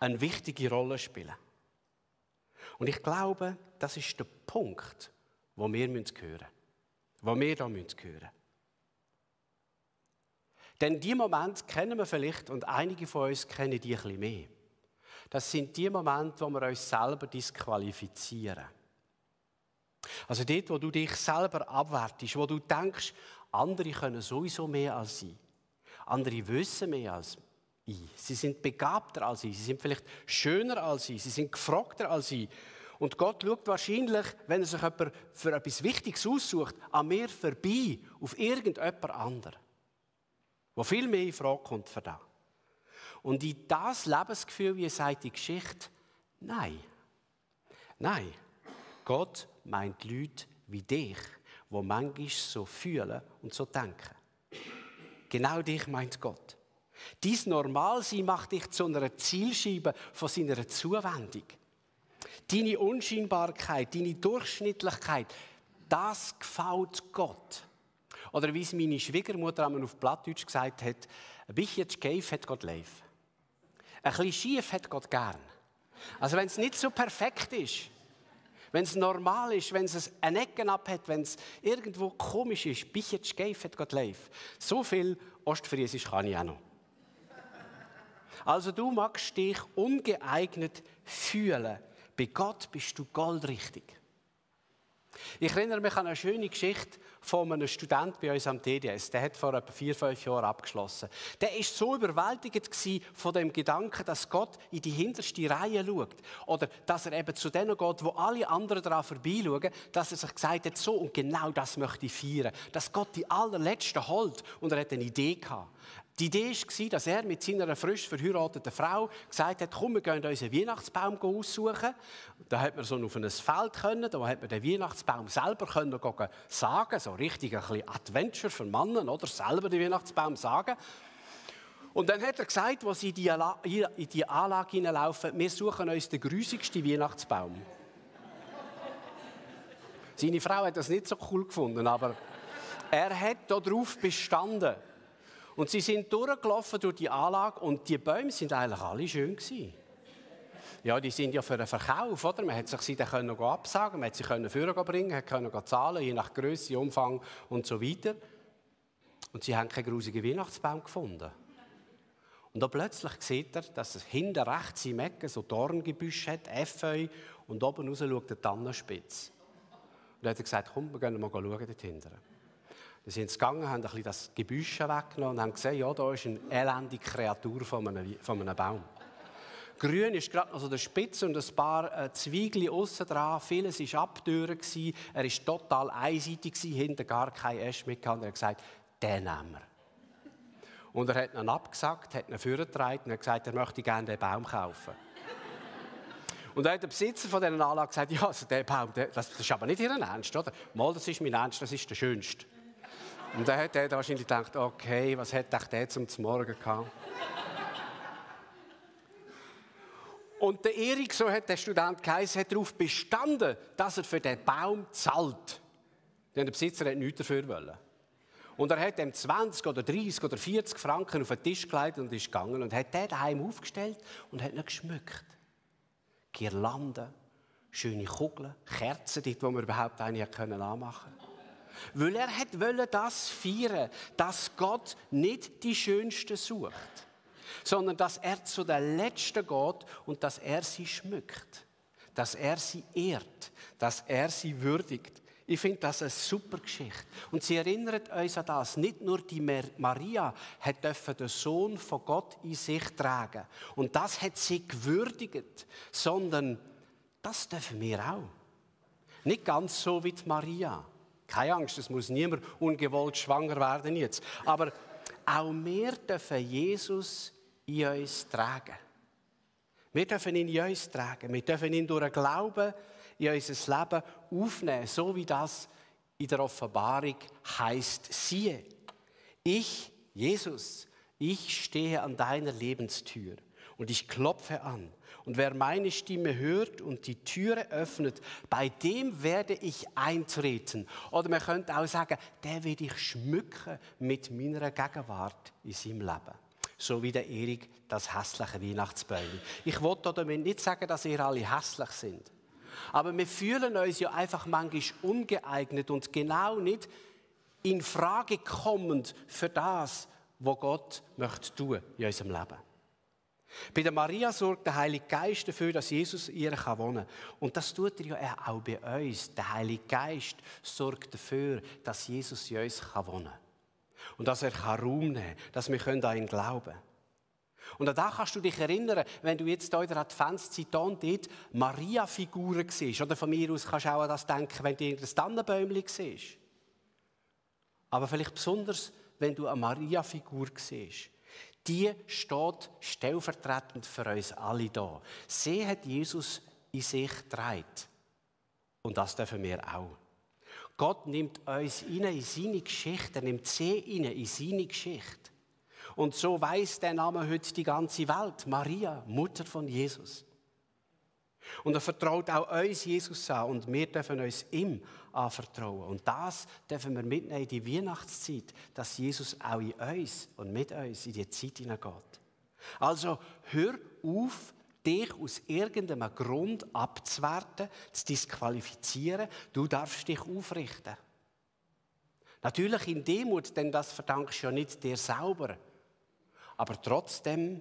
eine 0.00 0.20
wichtige 0.20 0.70
Rolle 0.70 0.98
spielen. 0.98 1.34
Und 2.78 2.88
ich 2.88 3.02
glaube, 3.02 3.56
das 3.78 3.96
ist 3.96 4.18
der 4.18 4.26
Punkt, 4.46 5.10
wo 5.56 5.72
wir 5.72 5.86
hören 5.86 5.92
müssen. 5.92 6.38
Wo 7.22 7.38
wir 7.38 7.56
da 7.56 7.64
hören 7.64 7.72
müssen. 7.72 8.30
Denn 10.80 11.00
die 11.00 11.14
Momente 11.14 11.64
kennen 11.64 11.96
wir 11.96 12.06
vielleicht 12.06 12.50
und 12.50 12.66
einige 12.68 13.06
von 13.06 13.28
uns 13.28 13.46
kennen 13.46 13.80
die 13.80 13.96
ein 13.96 14.02
bisschen 14.02 14.20
mehr. 14.20 14.48
Das 15.30 15.50
sind 15.50 15.76
die 15.76 15.88
Momente, 15.88 16.44
wo 16.44 16.50
wir 16.50 16.62
uns 16.62 16.88
selber 16.88 17.26
disqualifizieren. 17.26 18.64
Also 20.28 20.44
dort, 20.44 20.70
wo 20.70 20.78
du 20.78 20.90
dich 20.90 21.14
selber 21.16 21.68
abwertest, 21.68 22.36
wo 22.36 22.46
du 22.46 22.58
denkst, 22.58 23.14
andere 23.50 23.90
können 23.90 24.20
sowieso 24.20 24.66
mehr 24.66 24.96
als 24.96 25.22
ich. 25.22 25.36
Andere 26.06 26.46
wissen 26.48 26.90
mehr 26.90 27.14
als 27.14 27.36
ich. 27.86 27.98
Sie 28.16 28.34
sind 28.34 28.60
begabter 28.62 29.26
als 29.26 29.44
ich. 29.44 29.56
Sie 29.56 29.64
sind 29.64 29.80
vielleicht 29.80 30.04
schöner 30.26 30.82
als 30.82 31.08
ich. 31.08 31.22
Sie 31.22 31.30
sind 31.30 31.52
gefragter 31.52 32.10
als 32.10 32.30
ich. 32.30 32.48
Und 32.98 33.18
Gott 33.18 33.42
schaut 33.42 33.66
wahrscheinlich, 33.66 34.26
wenn 34.46 34.62
er 34.62 34.66
sich 34.66 34.80
für 35.32 35.52
etwas 35.52 35.82
Wichtiges 35.82 36.26
aussucht, 36.26 36.74
an 36.90 37.08
mir 37.08 37.28
vorbei, 37.28 37.98
auf 38.20 38.38
irgendjemand 38.38 39.10
anderen, 39.10 39.58
wo 40.74 40.84
viel 40.84 41.08
mehr 41.08 41.22
in 41.22 41.32
Frage 41.32 41.62
kommt 41.62 41.88
für 41.88 42.00
das. 42.00 42.18
Und 43.22 43.42
in 43.42 43.66
das 43.66 44.06
Lebensgefühl, 44.06 44.76
wie 44.76 44.88
sagt 44.88 45.24
die 45.24 45.30
Geschichte, 45.30 45.88
nein. 46.40 46.78
Nein. 47.98 48.32
Gott 49.04 49.48
meint 49.64 50.04
Leute 50.04 50.46
wie 50.66 50.82
dich, 50.82 51.18
wo 51.70 51.82
manchmal 51.82 52.28
so 52.28 52.64
fühlen 52.64 53.20
und 53.42 53.52
so 53.52 53.64
denken. 53.64 54.14
Genau 55.28 55.62
dich 55.62 55.86
meint 55.86 56.20
Gott. 56.20 56.56
Dies 57.22 57.46
Normalsein 57.46 58.24
macht 58.24 58.52
dich 58.52 58.70
zu 58.70 58.86
einer 58.86 59.16
Zielscheibe 59.16 59.94
von 60.12 60.28
seiner 60.28 60.66
Zuwendung. 60.66 61.42
Deine 62.48 62.78
Unscheinbarkeit, 62.78 63.94
deine 63.94 64.14
Durchschnittlichkeit, 64.14 65.34
das 65.88 66.38
gefällt 66.38 67.12
Gott. 67.12 67.62
Oder 68.32 68.52
wie 68.52 68.62
es 68.62 68.72
meine 68.72 68.98
Schwiegermutter 68.98 69.66
einmal 69.66 69.82
auf 69.82 69.98
Plattdeutsch 69.98 70.46
gesagt 70.46 70.82
hat, 70.82 71.08
ein 71.46 71.54
bisschen 71.54 71.88
schief 71.90 72.32
hat 72.32 72.46
Gott 72.46 72.62
live. 72.62 73.02
Ein 74.02 74.12
bisschen 74.12 74.32
schief 74.32 74.72
hat 74.72 74.88
Gott 74.88 75.10
gern. 75.10 75.38
Also 76.20 76.36
wenn 76.36 76.46
es 76.46 76.58
nicht 76.58 76.74
so 76.74 76.90
perfekt 76.90 77.52
ist, 77.52 77.90
wenn 78.74 78.82
es 78.82 78.96
normal 78.96 79.54
ist, 79.54 79.72
wenn 79.72 79.84
es 79.84 80.12
eine 80.20 80.40
Ecke 80.40 80.68
abhat, 80.68 81.06
wenn 81.06 81.20
es 81.20 81.36
irgendwo 81.62 82.10
komisch 82.10 82.66
ist, 82.66 82.92
bis 82.92 83.12
jetzt 83.12 83.32
hat 83.38 83.76
Gott 83.76 83.92
live. 83.92 84.28
So 84.58 84.82
viel 84.82 85.16
Ostfriesisch 85.44 86.02
kann 86.10 86.26
ich 86.26 86.36
auch 86.36 86.42
noch. 86.42 86.58
Also 88.44 88.72
du 88.72 88.90
magst 88.90 89.36
dich 89.36 89.58
ungeeignet 89.76 90.82
fühlen. 91.04 91.78
Bei 92.16 92.26
Gott 92.26 92.68
bist 92.72 92.98
du 92.98 93.04
goldrichtig. 93.04 93.84
Ich 95.38 95.52
erinnere 95.52 95.80
mich 95.80 95.96
an 95.96 96.08
eine 96.08 96.16
schöne 96.16 96.48
Geschichte 96.48 96.98
von 97.24 97.50
einem 97.50 97.66
Student 97.66 98.20
bei 98.20 98.32
uns 98.32 98.46
am 98.46 98.60
TDS. 98.60 99.10
Der 99.10 99.22
hat 99.22 99.36
vor 99.36 99.54
etwa 99.54 99.72
vier, 99.72 99.94
fünf 99.94 100.24
Jahren 100.24 100.44
abgeschlossen. 100.44 101.08
Der 101.40 101.50
war 101.50 101.62
so 101.62 101.94
überwältigt 101.96 102.70
von 103.14 103.32
dem 103.32 103.52
Gedanken, 103.52 104.04
dass 104.04 104.28
Gott 104.28 104.58
in 104.70 104.82
die 104.82 104.90
hinterste 104.90 105.48
Reihe 105.48 105.84
schaut. 105.84 106.14
Oder 106.46 106.68
dass 106.84 107.06
er 107.06 107.12
eben 107.12 107.34
zu 107.34 107.48
denen 107.48 107.76
geht, 107.76 108.04
wo 108.04 108.10
alle 108.10 108.46
anderen 108.48 108.82
daran 108.82 109.02
vorbeischauen, 109.02 109.70
dass 109.92 110.12
er 110.12 110.18
sich 110.18 110.34
gesagt 110.34 110.66
hat, 110.66 110.76
so 110.76 110.94
und 110.94 111.14
genau 111.14 111.50
das 111.50 111.76
möchte 111.78 112.06
ich 112.06 112.12
feiern. 112.12 112.52
Dass 112.72 112.92
Gott 112.92 113.08
die 113.16 113.28
allerletzten 113.30 114.06
holt. 114.06 114.42
Und 114.60 114.72
er 114.72 114.80
hat 114.80 114.92
eine 114.92 115.04
Idee 115.04 115.36
gehabt. 115.36 115.70
Die 116.20 116.26
Idee 116.26 116.52
war, 116.52 116.88
dass 116.90 117.08
er 117.08 117.24
mit 117.24 117.42
seiner 117.42 117.74
frisch 117.74 118.08
verheirateten 118.08 118.70
Frau 118.70 119.10
gesagt 119.28 119.62
hat, 119.62 119.70
komm, 119.72 119.94
wir 119.94 120.00
gehen 120.00 120.24
unseren 120.24 120.52
Weihnachtsbaum 120.52 121.18
aussuchen. 121.20 121.92
Da 122.48 122.60
hat 122.60 122.76
man 122.76 122.84
so 122.84 122.96
auf 123.04 123.16
ein 123.16 123.28
Feld 123.28 123.72
können, 123.72 124.08
da 124.08 124.24
hat 124.24 124.40
man 124.40 124.48
den 124.48 124.62
Weihnachtsbaum 124.62 125.26
selber 125.26 125.66
können 125.66 125.98
sagen, 126.46 127.00
so 127.00 127.13
richtig 127.18 127.54
ein 127.54 127.60
bisschen 127.60 127.88
Adventure 127.88 128.50
für 128.50 128.64
Männer, 128.64 129.06
oder? 129.08 129.26
Selber 129.26 129.68
den 129.68 129.80
Weihnachtsbaum 129.80 130.36
sagen. 130.36 130.76
Und 131.92 132.08
dann 132.08 132.20
hat 132.22 132.38
er 132.38 132.44
gesagt, 132.44 132.84
als 132.84 133.00
sie 133.00 133.10
in 133.10 133.14
die, 133.14 133.86
in 133.96 134.08
die 134.08 134.28
Anlage 134.28 134.70
hineinlaufen, 134.72 135.38
wir 135.38 135.50
suchen 135.50 135.88
uns 135.88 136.08
den 136.08 136.20
grusigsten 136.20 136.84
Weihnachtsbaum. 136.84 137.54
Seine 140.16 140.40
Frau 140.40 140.64
hat 140.64 140.76
das 140.76 140.88
nicht 140.88 141.06
so 141.06 141.16
cool 141.30 141.46
gefunden, 141.46 141.86
aber 141.86 142.16
Er 142.90 143.18
hat 143.18 143.50
darauf 143.50 143.98
bestanden. 143.98 144.74
Und 145.56 145.68
sie 145.68 145.80
sind 145.80 146.12
durchgelaufen 146.12 146.78
durch 146.78 146.94
die 146.94 147.10
Anlage 147.10 147.60
und 147.60 147.88
die 147.88 147.98
Bäume 147.98 148.30
sind 148.30 148.52
eigentlich 148.52 148.80
alle 148.80 149.08
schön 149.08 149.36
gewesen. 149.36 149.74
Ja, 150.84 151.00
die 151.00 151.10
sind 151.10 151.32
ja 151.32 151.40
für 151.40 151.56
den 151.56 151.66
Verkauf, 151.66 152.22
oder? 152.24 152.44
Man 152.44 152.54
hat 152.56 152.68
sich 152.68 152.80
sie 152.82 152.94
dann 152.94 153.08
können 153.08 153.30
absagen, 153.30 153.98
man 153.98 154.08
hat 154.08 154.16
sie 154.16 154.22
können 154.22 154.50
bringen, 154.50 155.14
hat 155.14 155.26
können 155.26 155.50
zahlen, 155.64 156.02
je 156.02 156.12
nach 156.12 156.34
Größe, 156.34 156.78
Umfang 156.78 157.22
und 157.48 157.64
so 157.66 157.80
weiter. 157.80 158.14
Und 159.32 159.42
sie 159.42 159.56
haben 159.56 159.68
keinen 159.68 159.86
grusigen 159.86 160.22
Weihnachtsbaum 160.22 160.84
gefunden. 160.84 161.30
Und 162.52 162.62
dann 162.62 162.70
plötzlich 162.70 163.12
sieht 163.18 163.56
er, 163.56 163.62
dass 163.62 163.94
es 163.94 164.04
hinten 164.04 164.46
rechts 164.46 164.84
im 164.84 164.98
Ecken 164.98 165.28
so 165.28 165.40
Dorngebüsch 165.40 166.28
hat, 166.28 166.48
Efeu, 166.48 167.08
und 167.48 167.62
oben 167.62 167.88
raus 167.88 168.00
schaut 168.00 168.28
der 168.28 168.40
Tannenspitz. 168.40 169.32
Und 169.70 170.24
dann 170.24 170.30
hat 170.30 170.38
er 170.38 170.44
gesagt, 170.44 170.70
komm, 170.74 170.92
wir 170.92 171.00
gehen 171.00 171.18
mal 171.18 171.30
schauen 171.32 171.66
dort 171.66 171.80
hinten. 171.80 172.10
Dann 172.10 172.20
sind 173.06 173.30
sie 173.30 173.38
gegangen, 173.38 173.66
haben 173.66 173.76
ein 173.76 173.82
bisschen 173.82 174.02
das 174.02 174.30
Gebüsch 174.34 174.80
weggenommen 174.80 175.38
und 175.38 175.40
haben 175.40 175.52
gesehen, 175.54 175.78
ja, 175.78 175.92
da 175.94 176.12
ist 176.12 176.26
eine 176.26 176.40
elende 176.50 176.98
Kreatur 176.98 177.64
von 177.64 177.88
einem, 177.88 178.16
von 178.20 178.40
einem 178.40 178.54
Baum. 178.54 178.84
Grün 179.78 180.14
ist 180.14 180.30
gerade 180.30 180.52
noch 180.52 180.60
so 180.60 180.68
der 180.68 180.78
Spitze 180.78 181.26
und 181.26 181.36
ein 181.36 181.56
paar 181.56 182.04
äh, 182.04 182.12
Zwiegel 182.12 182.70
aussen 182.70 183.06
dran. 183.06 183.40
Vieles 183.40 183.80
war 183.80 184.02
abdürren. 184.02 184.58
Er 185.12 185.24
war 185.24 185.44
total 185.44 185.90
einseitig, 185.90 186.54
hinten 186.56 187.06
gar 187.06 187.32
kein 187.32 187.58
Äsch 187.58 187.84
mehr. 187.86 187.96
Und 188.12 188.22
er 188.22 188.28
hat 188.28 188.34
gesagt, 188.34 188.62
den 189.02 189.24
nehmen 189.24 189.52
wir. 189.52 189.62
Und 190.92 191.08
er 191.10 191.24
hat 191.24 191.34
ihn 191.34 191.48
abgesagt, 191.48 192.14
hat 192.14 192.28
ihn 192.28 192.38
vorgetragen 192.38 193.00
und 193.04 193.12
hat 193.12 193.18
gesagt, 193.18 193.46
er 193.48 193.52
möchte 193.52 193.82
gerne 193.82 194.06
den 194.06 194.18
Baum 194.18 194.44
kaufen. 194.44 194.94
Und 196.54 196.64
dann 196.64 196.74
hat 196.74 196.82
der 196.82 196.88
Besitzer 196.88 197.28
von 197.28 197.42
dieser 197.42 197.66
Anlage 197.66 197.88
gesagt, 197.88 198.12
ja, 198.12 198.24
also 198.24 198.46
der 198.46 198.62
Baum, 198.62 198.92
der, 198.92 199.06
das, 199.06 199.28
das, 199.28 199.40
ist 199.40 199.50
aber 199.50 199.66
nicht 199.66 199.80
Ihr 199.80 199.90
Ernst, 199.90 200.36
oder? 200.36 200.52
Mal, 200.72 200.94
das 200.94 201.08
ist 201.08 201.20
mein 201.20 201.34
Ernst, 201.34 201.60
das 201.60 201.72
ist 201.72 201.90
der 201.90 201.96
schönste. 201.96 202.46
Und 203.36 203.48
dann 203.48 203.58
hat 203.58 203.74
er 203.74 203.90
wahrscheinlich 203.90 204.24
gedacht, 204.24 204.54
okay, 204.54 205.18
was 205.18 205.32
hat 205.32 205.52
der 205.72 205.88
zum 205.88 206.06
Morgen 206.18 206.54
gehabt? 206.56 206.92
Und 210.44 210.62
der 210.62 210.76
Erik, 210.76 211.14
so 211.14 211.30
hat 211.30 211.48
der 211.48 211.56
Student 211.56 212.02
geheißen, 212.02 212.38
hat 212.38 212.52
darauf 212.52 212.74
bestanden, 212.74 213.56
dass 213.78 213.96
er 213.96 214.04
für 214.04 214.20
den 214.20 214.44
Baum 214.44 214.86
zahlt. 214.90 215.58
Denn 216.36 216.44
der 216.44 216.52
Besitzer 216.52 216.84
hat 216.84 216.98
nichts 216.98 217.16
dafür 217.16 217.48
wollen. 217.48 217.72
Und 218.58 218.70
er 218.70 218.78
hat 218.78 218.98
ihm 218.98 219.10
20 219.10 219.66
oder 219.66 219.82
30 219.82 220.22
oder 220.22 220.36
40 220.36 220.78
Franken 220.78 221.22
auf 221.22 221.28
den 221.28 221.42
Tisch 221.42 221.66
gelegt 221.66 221.98
und 221.98 222.12
ist 222.12 222.26
gegangen 222.26 222.62
und 222.62 222.74
hat 222.74 222.92
den 222.92 223.08
daheim 223.08 223.42
aufgestellt 223.48 223.96
und 224.30 224.42
hat 224.42 224.52
ihn 224.52 224.62
geschmückt. 224.62 225.24
Girlanden, 226.30 227.08
schöne 227.70 228.04
Kugeln, 228.04 228.54
Kerzen, 228.66 229.22
dort, 229.22 229.42
wo 229.42 229.50
man 229.50 229.62
überhaupt 229.62 229.98
eine 230.02 230.28
anmachen 230.30 231.10
können. 231.16 231.38
Weil 231.94 232.16
er 232.16 232.28
hat 232.28 232.60
wollte 232.60 232.86
das 232.86 233.30
feiern, 233.30 233.88
dass 234.18 234.54
Gott 234.58 234.94
nicht 235.10 235.64
die 235.64 235.74
Schönsten 235.74 236.36
sucht, 236.36 237.06
sondern 237.62 237.96
dass 237.96 238.18
er 238.18 238.44
zu 238.44 238.64
der 238.64 238.80
Letzten 238.80 239.46
geht 239.46 239.86
und 240.06 240.22
dass 240.22 240.38
er 240.38 240.62
sie 240.62 240.86
schmückt, 240.86 241.64
dass 242.14 242.34
er 242.34 242.56
sie 242.56 242.84
ehrt, 242.94 243.52
dass 243.78 244.04
er 244.06 244.28
sie 244.30 244.60
würdigt. 244.60 245.22
Ich 245.46 245.60
finde 245.60 245.78
das 245.78 246.00
eine 246.00 246.10
super 246.10 246.56
Geschichte. 246.56 247.04
Und 247.30 247.42
sie 247.42 247.56
erinnert 247.56 248.08
uns 248.08 248.38
an 248.38 248.46
das. 248.46 248.78
Nicht 248.78 249.02
nur 249.02 249.18
die 249.18 249.42
Maria 249.42 250.32
hat 250.60 251.20
den 251.20 251.28
Sohn 251.28 251.76
von 251.76 252.02
Gott 252.02 252.38
in 252.42 252.54
sich 252.54 252.84
tragen. 252.96 253.42
Und 253.76 253.94
das 253.94 254.22
hat 254.22 254.38
sie 254.38 254.66
gewürdigt, 254.66 255.66
sondern 255.92 256.58
das 257.20 257.46
dürfen 257.46 257.78
wir 257.78 258.00
auch. 258.00 258.28
Nicht 259.24 259.44
ganz 259.44 259.82
so 259.82 260.02
wie 260.02 260.12
die 260.12 260.26
Maria. 260.26 260.82
Keine 261.26 261.54
Angst, 261.54 261.78
es 261.78 261.90
muss 261.90 262.08
niemand 262.08 262.42
ungewollt 262.58 263.16
schwanger 263.16 263.56
werden 263.56 263.96
jetzt. 263.96 264.22
Aber 264.46 264.72
auch 265.26 265.52
wir 265.52 265.92
dürfen 265.92 266.38
Jesus 266.50 267.32
in 267.66 267.86
uns 267.86 268.28
tragen. 268.28 268.74
Wir 269.92 270.06
dürfen 270.06 270.34
ihn 270.34 270.48
in 270.48 270.60
uns 270.60 270.90
tragen. 270.90 271.32
Wir 271.32 271.42
dürfen 271.42 271.72
ihn 271.72 271.86
durch 271.86 272.04
den 272.04 272.12
Glauben 272.12 272.74
in 273.18 273.30
unser 273.30 273.78
Leben 273.78 274.02
aufnehmen, 274.30 274.86
so 274.86 275.14
wie 275.14 275.24
das 275.24 275.68
in 276.18 276.26
der 276.26 276.40
Offenbarung 276.40 277.16
heißt. 277.58 278.12
Siehe, 278.12 278.64
ich, 279.42 279.90
Jesus, 280.14 280.86
ich 281.18 281.64
stehe 281.64 282.02
an 282.02 282.16
deiner 282.16 282.52
Lebenstür 282.52 283.36
und 283.78 283.90
ich 283.90 284.08
klopfe 284.08 284.62
an. 284.62 284.92
Und 285.24 285.38
wer 285.38 285.54
meine 285.54 285.90
Stimme 285.90 286.36
hört 286.36 286.80
und 286.80 287.06
die 287.06 287.16
Türe 287.24 287.70
öffnet, 287.70 288.20
bei 288.50 288.68
dem 288.68 289.22
werde 289.22 289.54
ich 289.54 289.86
eintreten. 289.94 290.86
Oder 291.10 291.30
man 291.30 291.40
könnte 291.40 291.76
auch 291.76 291.86
sagen, 291.86 292.18
der 292.42 292.62
werde 292.62 292.84
ich 292.84 292.98
schmücken 292.98 293.78
mit 293.98 294.30
meiner 294.30 294.70
Gegenwart 294.70 295.52
in 295.62 295.72
seinem 295.72 296.00
Leben. 296.00 296.34
So 296.76 297.02
wie 297.02 297.12
der 297.12 297.26
Erik 297.26 297.70
das 297.88 298.14
hässliche 298.14 298.60
Weihnachtsbäume. 298.60 299.40
Ich 299.64 299.80
wollte 299.80 300.12
damit 300.12 300.42
nicht 300.42 300.60
sagen, 300.60 300.86
dass 300.86 301.04
ihr 301.06 301.20
alle 301.20 301.40
hässlich 301.40 301.90
sind. 301.90 302.30
Aber 302.92 303.16
wir 303.16 303.26
fühlen 303.26 303.76
uns 303.76 304.00
ja 304.00 304.10
einfach 304.10 304.46
manchmal 304.46 304.82
ungeeignet 305.02 305.90
und 305.90 306.12
genau 306.12 306.58
nicht 306.58 306.88
in 307.62 307.80
Frage 307.80 308.38
kommend 308.38 309.14
für 309.26 309.48
das, 309.48 310.08
was 310.38 310.60
Gott 310.60 311.02
möchte 311.16 311.54
tun 311.54 311.80
in 311.96 312.06
unserem 312.06 312.30
Leben. 312.30 312.73
Bei 313.72 313.82
der 313.82 313.92
Maria 313.92 314.32
sorgt 314.32 314.66
der 314.66 314.74
Heilige 314.74 315.06
Geist 315.06 315.46
dafür, 315.48 315.72
dass 315.72 315.90
Jesus 315.90 316.28
ihr 316.28 316.52
wohnen 316.52 317.06
kann. 317.06 317.06
Und 317.40 317.56
das 317.56 317.72
tut 317.72 318.00
er 318.00 318.06
ja 318.06 318.36
auch 318.46 318.60
bei 318.60 318.78
uns. 318.78 319.34
Der 319.34 319.52
Heilige 319.52 319.84
Geist 319.86 320.36
sorgt 320.62 321.14
dafür, 321.14 321.62
dass 321.82 322.08
Jesus 322.08 322.50
in 322.50 322.58
uns 322.58 322.82
wohnen 322.94 323.24
kann. 323.24 323.38
Und 324.18 324.28
dass 324.28 324.42
er 324.42 324.54
Raum 324.54 324.98
nehmen 324.98 325.14
kann, 325.14 325.36
dass 325.52 325.70
wir 325.70 326.04
an 326.04 326.16
ihn 326.16 326.26
glauben 326.26 326.64
können. 326.64 326.78
Und 327.78 327.88
an 327.88 327.94
das 327.94 328.16
kannst 328.16 328.36
du 328.36 328.40
dich 328.40 328.58
erinnern, 328.58 329.04
wenn 329.22 329.38
du 329.38 329.46
jetzt 329.46 329.70
hier 329.72 329.82
in 329.82 329.88
der 329.88 329.96
Adventszeit 329.98 330.66
dort 330.70 331.02
Maria-Figuren 331.52 332.68
siehst. 332.68 333.00
Oder 333.00 333.16
von 333.16 333.30
mir 333.30 333.50
aus 333.50 333.66
kannst 333.66 333.86
du 333.86 333.94
auch 333.94 334.02
an 334.02 334.08
das 334.08 334.26
denken, 334.26 334.62
wenn 334.62 334.76
du 334.76 334.84
irgendein 334.84 335.14
Tannenbäumchen 335.14 335.84
siehst. 335.86 336.36
Aber 337.90 338.06
vielleicht 338.06 338.34
besonders, 338.34 338.92
wenn 339.18 339.34
du 339.34 339.46
eine 339.46 339.60
Maria-Figur 339.60 340.48
siehst. 340.56 341.10
Die 341.66 341.92
steht 342.06 342.70
stellvertretend 342.80 343.86
für 343.86 344.04
uns 344.04 344.32
alle 344.32 344.68
da. 344.68 345.00
Sie 345.26 345.66
hat 345.66 345.86
Jesus 345.86 346.42
in 346.72 346.82
sich 346.82 347.10
getragen. 347.10 347.64
Und 348.82 348.98
das 348.98 349.16
dürfen 349.16 349.42
wir 349.42 349.62
auch. 349.74 349.96
Gott 350.76 351.06
nimmt 351.06 351.40
uns 351.46 351.82
in 351.82 352.20
seine 352.20 352.60
Geschichte, 352.60 353.20
er 353.20 353.22
nimmt 353.22 353.46
sie 353.46 353.78
in 353.78 354.26
seine 354.26 354.66
Geschichte. 354.66 355.30
Und 355.96 356.14
so 356.14 356.40
weiß 356.40 356.80
der 356.80 356.94
Name 356.94 357.28
heute 357.28 357.54
die 357.54 357.62
ganze 357.62 358.08
Welt. 358.08 358.46
Maria, 358.46 359.02
Mutter 359.06 359.44
von 359.44 359.68
Jesus. 359.68 360.24
Und 361.62 361.74
er 361.74 361.80
vertraut 361.80 362.30
auch 362.30 362.50
uns 362.50 362.84
Jesus 362.84 363.30
an 363.30 363.50
und 363.50 363.72
wir 363.72 363.86
dürfen 363.86 364.20
uns 364.20 364.46
ihm 364.50 364.82
anvertrauen. 365.12 365.88
Und 365.88 366.06
das 366.06 366.46
dürfen 366.68 366.94
wir 366.96 367.02
mitnehmen 367.02 367.42
in 367.42 367.48
die 367.48 367.66
Weihnachtszeit, 367.66 368.54
dass 368.72 368.98
Jesus 368.98 369.36
auch 369.40 369.60
in 369.60 369.72
uns 369.72 370.28
und 370.36 370.52
mit 370.52 370.72
uns 370.72 371.06
in 371.06 371.12
die 371.12 371.28
Zeit 371.28 371.58
hineingeht. 371.58 372.20
Also 372.80 373.18
hör 373.50 373.74
auf, 374.02 374.54
dich 374.86 375.14
aus 375.14 375.42
irgendeinem 375.46 376.14
Grund 376.14 376.66
abzuwerten, 376.74 377.68
zu 377.92 378.04
disqualifizieren. 378.06 379.28
Du 379.52 379.66
darfst 379.66 380.08
dich 380.08 380.20
aufrichten. 380.20 380.96
Natürlich 382.42 382.88
in 382.88 383.04
Demut, 383.04 383.56
denn 383.56 383.72
das 383.72 383.92
verdankst 383.92 384.42
du 384.42 384.46
ja 384.46 384.52
nicht 384.52 384.82
dir 384.82 384.96
selber 384.96 385.56
aber 386.56 386.80
trotzdem 386.80 387.60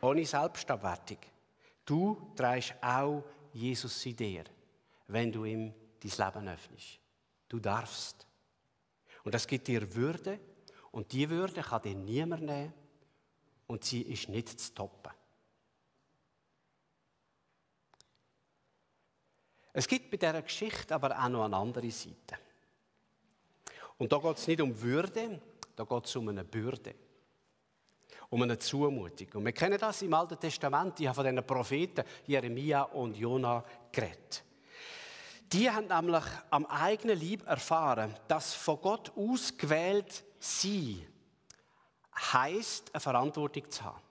ohne 0.00 0.24
Selbstabwertung. 0.24 1.18
Du 1.88 2.34
trägst 2.36 2.74
auch 2.82 3.24
Jesus 3.54 4.04
in 4.04 4.14
dir, 4.14 4.44
wenn 5.06 5.32
du 5.32 5.46
ihm 5.46 5.72
dein 5.98 6.26
Leben 6.34 6.48
öffnest. 6.48 7.00
Du 7.48 7.58
darfst. 7.58 8.26
Und 9.24 9.34
das 9.34 9.46
gibt 9.46 9.68
dir 9.68 9.94
Würde 9.94 10.38
und 10.90 11.10
die 11.10 11.30
Würde 11.30 11.62
kann 11.62 11.80
dir 11.80 11.94
niemand 11.94 12.42
nehmen 12.42 12.74
und 13.68 13.84
sie 13.84 14.02
ist 14.02 14.28
nicht 14.28 14.60
zu 14.60 14.74
toppen. 14.74 15.12
Es 19.72 19.88
gibt 19.88 20.10
bei 20.10 20.18
dieser 20.18 20.42
Geschichte 20.42 20.94
aber 20.94 21.18
auch 21.18 21.28
noch 21.30 21.44
eine 21.46 21.56
andere 21.56 21.90
Seite. 21.90 22.36
Und 23.96 24.12
da 24.12 24.18
geht 24.18 24.36
es 24.36 24.46
nicht 24.46 24.60
um 24.60 24.78
Würde, 24.78 25.40
da 25.74 25.84
geht 25.84 26.04
es 26.04 26.16
um 26.16 26.28
eine 26.28 26.44
Bürde 26.44 27.07
um 28.30 28.42
eine 28.42 28.58
Zumutung. 28.58 29.28
Und 29.34 29.44
wir 29.44 29.52
kennen 29.52 29.78
das 29.78 30.02
im 30.02 30.12
Alten 30.12 30.38
Testament, 30.38 31.00
ich 31.00 31.06
habe 31.06 31.16
von 31.16 31.24
den 31.24 31.46
Propheten 31.46 32.04
Jeremia 32.26 32.82
und 32.82 33.16
Jona 33.16 33.64
geredet. 33.90 34.44
Die 35.52 35.70
haben 35.70 35.86
nämlich 35.86 36.24
am 36.50 36.66
eigenen 36.66 37.18
Lieb 37.18 37.46
erfahren, 37.46 38.14
dass 38.28 38.52
von 38.52 38.80
Gott 38.80 39.12
ausgewählt 39.16 40.24
sie 40.38 41.06
heißt, 42.32 42.94
eine 42.94 43.00
Verantwortung 43.00 43.70
zu 43.70 43.84
haben. 43.84 44.02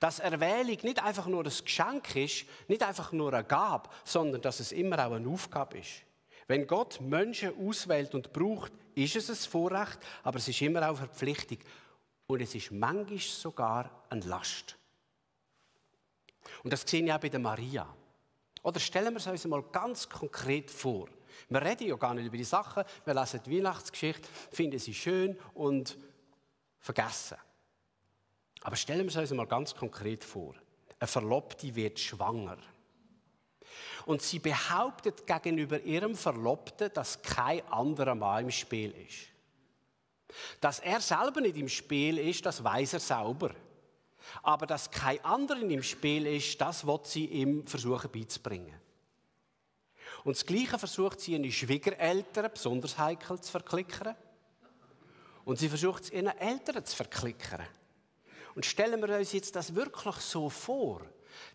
Dass 0.00 0.20
Erwählung 0.20 0.78
nicht 0.82 1.02
einfach 1.02 1.26
nur 1.26 1.44
ein 1.44 1.52
Geschenk 1.64 2.16
ist, 2.16 2.46
nicht 2.68 2.82
einfach 2.82 3.12
nur 3.12 3.34
eine 3.34 3.44
Gabe, 3.44 3.90
sondern 4.04 4.40
dass 4.40 4.60
es 4.60 4.72
immer 4.72 5.06
auch 5.06 5.12
eine 5.12 5.28
Aufgabe 5.28 5.78
ist. 5.78 6.04
Wenn 6.46 6.66
Gott 6.66 7.00
Menschen 7.00 7.52
auswählt 7.58 8.14
und 8.14 8.32
braucht, 8.32 8.72
ist 8.94 9.16
es 9.16 9.28
ein 9.28 9.50
Vorrecht, 9.50 9.98
aber 10.22 10.38
es 10.38 10.48
ist 10.48 10.62
immer 10.62 10.82
auch 10.82 10.98
eine 10.98 11.08
Verpflichtung. 11.08 11.58
Und 12.26 12.40
es 12.40 12.54
ist 12.54 12.70
manchmal 12.70 13.18
sogar 13.18 14.04
eine 14.08 14.24
Last. 14.24 14.76
Und 16.62 16.72
das 16.72 16.82
sehen 16.82 17.06
wir 17.06 17.16
auch 17.16 17.20
bei 17.20 17.28
der 17.28 17.40
Maria. 17.40 17.86
Oder 18.62 18.80
stellen 18.80 19.12
wir 19.12 19.18
es 19.18 19.26
uns 19.26 19.44
mal 19.44 19.62
ganz 19.62 20.08
konkret 20.08 20.70
vor. 20.70 21.08
Wir 21.48 21.60
reden 21.60 21.88
ja 21.88 21.96
gar 21.96 22.14
nicht 22.14 22.26
über 22.26 22.36
die 22.36 22.44
Sachen, 22.44 22.84
wir 23.04 23.14
lesen 23.14 23.40
die 23.44 23.58
Weihnachtsgeschichte, 23.58 24.28
finden 24.50 24.78
sie 24.78 24.94
schön 24.94 25.38
und 25.52 25.98
vergessen. 26.78 27.36
Aber 28.62 28.76
stellen 28.76 29.00
wir 29.00 29.08
es 29.08 29.16
uns 29.16 29.30
mal 29.32 29.46
ganz 29.46 29.74
konkret 29.74 30.24
vor. 30.24 30.54
Eine 30.98 31.08
Verlobte 31.08 31.74
wird 31.74 32.00
schwanger. 32.00 32.56
Und 34.06 34.22
sie 34.22 34.38
behauptet 34.38 35.26
gegenüber 35.26 35.80
ihrem 35.80 36.14
Verlobten, 36.14 36.90
dass 36.94 37.20
kein 37.20 37.66
anderer 37.68 38.14
Mann 38.14 38.44
im 38.44 38.50
Spiel 38.50 38.92
ist. 38.92 39.33
Dass 40.60 40.80
er 40.80 41.00
selber 41.00 41.40
nicht 41.40 41.56
im 41.56 41.68
Spiel 41.68 42.18
ist, 42.18 42.44
das 42.44 42.62
weiß 42.62 42.94
er 42.94 43.00
sauber. 43.00 43.54
Aber 44.42 44.66
dass 44.66 44.90
kein 44.90 45.22
anderer 45.24 45.60
im 45.60 45.82
Spiel 45.82 46.26
ist, 46.26 46.60
das 46.60 46.86
wird 46.86 47.06
sie 47.06 47.26
ihm 47.26 47.66
versuchen 47.66 48.10
beizubringen. 48.10 48.80
Und 50.24 50.36
das 50.36 50.46
Gleiche 50.46 50.78
versucht 50.78 51.20
sie 51.20 51.34
ihre 51.34 51.52
Schwiegereltern 51.52 52.50
besonders 52.52 52.98
heikel 52.98 53.38
zu 53.40 53.50
verklickern. 53.50 54.16
Und 55.44 55.58
sie 55.58 55.68
versucht 55.68 56.04
es 56.04 56.10
ihren 56.10 56.28
Eltern 56.28 56.84
zu 56.84 56.96
verklickern. 56.96 57.66
Und 58.54 58.64
stellen 58.64 59.02
wir 59.02 59.18
uns 59.18 59.32
jetzt 59.32 59.54
das 59.56 59.74
wirklich 59.74 60.16
so 60.16 60.48
vor, 60.48 61.02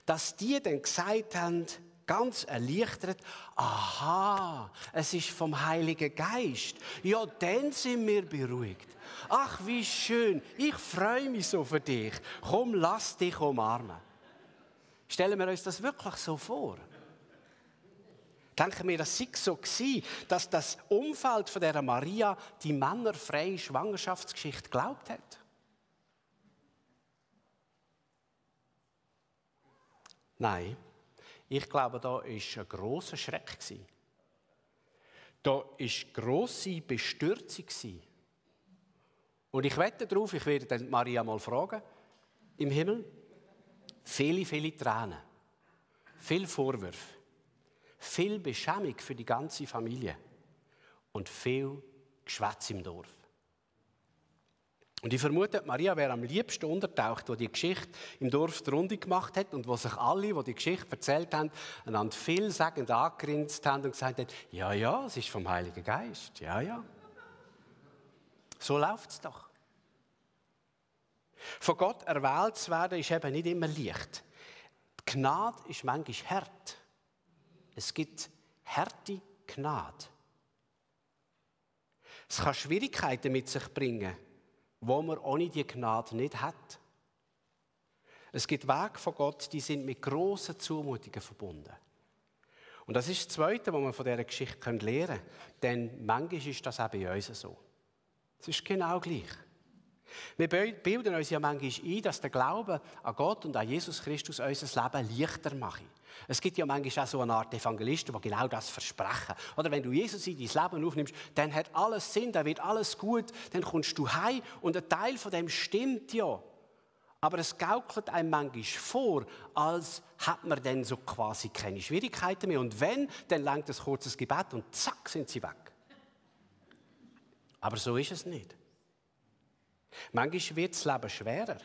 dass 0.05 0.35
die 0.35 0.61
dann 0.61 0.81
gesagt 0.81 1.35
haben, 1.35 1.65
ganz 2.09 2.43
erleichtert, 2.45 3.19
aha, 3.55 4.71
es 4.91 5.13
ist 5.13 5.29
vom 5.29 5.63
Heiligen 5.63 6.15
Geist. 6.15 6.77
Ja, 7.03 7.23
dann 7.23 7.71
sind 7.71 8.07
wir 8.07 8.25
beruhigt. 8.25 8.89
Ach, 9.29 9.59
wie 9.63 9.85
schön, 9.85 10.41
ich 10.57 10.73
freue 10.73 11.29
mich 11.29 11.47
so 11.47 11.63
für 11.63 11.79
dich. 11.79 12.13
Komm, 12.41 12.73
lass 12.73 13.15
dich 13.15 13.39
umarmen. 13.39 13.97
Stellen 15.07 15.37
wir 15.37 15.47
uns 15.47 15.61
das 15.61 15.83
wirklich 15.83 16.15
so 16.15 16.35
vor? 16.35 16.79
Denken 18.57 18.87
wir, 18.87 18.97
das 18.97 19.15
sei 19.15 19.27
so 19.31 19.55
gewesen, 19.55 20.03
dass 20.27 20.49
das 20.49 20.79
Umfeld 20.89 21.47
von 21.47 21.61
der 21.61 21.79
Maria 21.83 22.35
die 22.63 22.73
männerfreie 22.73 23.59
Schwangerschaftsgeschichte 23.59 24.67
glaubt 24.71 25.11
hat? 25.11 25.39
Nein, 30.39 30.75
ich 31.49 31.67
glaube, 31.67 31.99
da 31.99 32.19
ist 32.19 32.57
ein 32.57 32.69
großer 32.69 33.17
Schreck 33.17 33.57
Da 35.41 35.63
ist 35.77 36.13
große 36.13 36.81
Bestürzung 36.81 37.65
Und 39.51 39.65
ich 39.65 39.75
wette 39.77 40.05
darauf, 40.05 40.33
ich 40.33 40.45
werde 40.45 40.67
dann 40.67 40.89
Maria 40.89 41.23
mal 41.23 41.39
fragen, 41.39 41.81
im 42.57 42.69
Himmel, 42.69 43.03
viele, 44.03 44.45
viele 44.45 44.75
Tränen, 44.77 45.17
viel 46.19 46.45
Vorwürfe, 46.45 47.15
viel 47.97 48.39
Beschämung 48.39 48.97
für 48.97 49.15
die 49.15 49.25
ganze 49.25 49.65
Familie 49.65 50.17
und 51.13 51.27
viel 51.27 51.81
Geschwätz 52.23 52.69
im 52.69 52.83
Dorf. 52.83 53.18
Und 55.01 55.13
ich 55.13 55.21
vermute, 55.21 55.61
Maria 55.65 55.95
wäre 55.95 56.11
am 56.11 56.23
liebsten 56.23 56.65
untertaucht, 56.65 57.29
wo 57.29 57.35
die 57.35 57.49
Geschichte 57.49 57.89
im 58.19 58.29
Dorf 58.29 58.61
die 58.61 58.69
Runde 58.69 58.97
gemacht 58.97 59.37
hat 59.37 59.53
und 59.53 59.65
wo 59.65 59.77
sich 59.77 59.93
alle, 59.93 60.33
die 60.33 60.43
die 60.43 60.55
Geschichte 60.55 60.91
erzählt 60.91 61.33
haben, 61.33 61.51
einander 61.85 62.15
vielsagend 62.15 62.91
angegrinst 62.91 63.65
haben 63.65 63.83
und 63.83 63.91
gesagt 63.91 64.19
haben, 64.19 64.27
ja, 64.51 64.73
ja, 64.73 65.05
es 65.05 65.15
ist 65.15 65.29
vom 65.29 65.47
Heiligen 65.47 65.83
Geist, 65.83 66.39
ja, 66.39 66.59
ja. 66.59 66.83
So 68.59 68.77
läuft 68.77 69.11
es 69.11 69.21
doch. 69.21 69.47
Von 71.61 71.77
Gott 71.77 72.03
erwählt 72.03 72.57
zu 72.57 72.69
werden, 72.69 72.99
ist 72.99 73.11
eben 73.11 73.31
nicht 73.31 73.47
immer 73.47 73.67
leicht. 73.67 74.23
Die 74.99 75.13
Gnade 75.13 75.57
ist 75.69 75.85
manchmal 75.85 76.41
hart. 76.41 76.77
Es 77.73 77.93
gibt 77.93 78.29
harte 78.65 79.21
Gnade. 79.47 80.05
Es 82.27 82.41
kann 82.41 82.53
Schwierigkeiten 82.53 83.31
mit 83.31 83.47
sich 83.47 83.73
bringen 83.73 84.15
wo 84.81 85.01
man 85.01 85.17
ohne 85.17 85.49
die 85.49 85.65
Gnade 85.65 86.15
nicht 86.15 86.41
hat. 86.41 86.79
Es 88.31 88.47
gibt 88.47 88.67
Wege 88.67 88.97
von 88.99 89.15
Gott, 89.15 89.51
die 89.51 89.59
sind 89.59 89.85
mit 89.85 90.01
grossen 90.01 90.59
Zumutungen 90.59 91.21
verbunden. 91.21 91.73
Und 92.85 92.93
das 92.93 93.07
ist 93.07 93.27
das 93.27 93.35
Zweite, 93.35 93.73
was 93.73 93.81
man 93.81 93.93
von 93.93 94.05
dieser 94.05 94.23
Geschichte 94.23 94.71
lernen 94.71 95.07
kann. 95.07 95.21
Denn 95.61 96.05
manchmal 96.05 96.47
ist 96.47 96.65
das 96.65 96.79
auch 96.79 96.89
bei 96.89 97.13
uns 97.13 97.27
so. 97.27 97.57
Es 98.39 98.47
ist 98.47 98.65
genau 98.65 98.99
gleich. 98.99 99.29
Wir 100.37 100.47
bilden 100.47 101.15
uns 101.15 101.29
ja 101.29 101.39
manchmal 101.39 101.71
ein, 101.91 102.01
dass 102.01 102.21
der 102.21 102.29
Glaube 102.29 102.81
an 103.03 103.15
Gott 103.15 103.45
und 103.45 103.55
an 103.55 103.67
Jesus 103.67 104.01
Christus 104.01 104.39
unser 104.39 104.83
Leben 104.83 105.19
leichter 105.19 105.55
macht. 105.55 105.83
Es 106.27 106.41
gibt 106.41 106.57
ja 106.57 106.65
manchmal 106.65 107.05
auch 107.05 107.09
so 107.09 107.21
eine 107.21 107.33
Art 107.33 107.53
Evangelisten, 107.53 108.13
die 108.13 108.29
genau 108.29 108.47
das 108.47 108.69
versprechen. 108.69 109.35
Oder 109.55 109.71
wenn 109.71 109.83
du 109.83 109.91
Jesus 109.91 110.25
in 110.27 110.37
dein 110.37 110.47
Leben 110.47 110.85
aufnimmst, 110.85 111.13
dann 111.35 111.53
hat 111.53 111.69
alles 111.73 112.13
Sinn, 112.13 112.31
dann 112.31 112.45
wird 112.45 112.59
alles 112.59 112.97
gut, 112.97 113.31
dann 113.51 113.63
kommst 113.63 113.97
du 113.97 114.09
heim 114.09 114.41
und 114.61 114.75
ein 114.75 114.87
Teil 114.89 115.17
von 115.17 115.31
dem 115.31 115.49
stimmt 115.49 116.13
ja. 116.13 116.41
Aber 117.21 117.37
es 117.39 117.57
gaukelt 117.57 118.09
einem 118.09 118.29
manchmal 118.29 118.63
vor, 118.63 119.25
als 119.53 120.01
hat 120.19 120.45
man 120.45 120.61
dann 120.63 120.83
so 120.83 120.97
quasi 120.97 121.49
keine 121.49 121.81
Schwierigkeiten 121.81 122.47
mehr. 122.47 122.59
Und 122.59 122.79
wenn, 122.79 123.09
dann 123.27 123.43
langt 123.43 123.69
ein 123.69 123.75
kurzes 123.75 124.15
Gebet 124.15 124.53
und 124.53 124.73
zack, 124.73 125.09
sind 125.09 125.27
sie 125.29 125.43
weg. 125.43 125.73
Aber 127.59 127.75
so 127.75 127.97
ist 127.97 128.11
es 128.11 128.25
nicht. 128.25 128.55
Manchmal 130.11 130.55
wird 130.55 130.73
das 130.73 130.85
Leben 130.85 131.09
schwerer. 131.09 131.57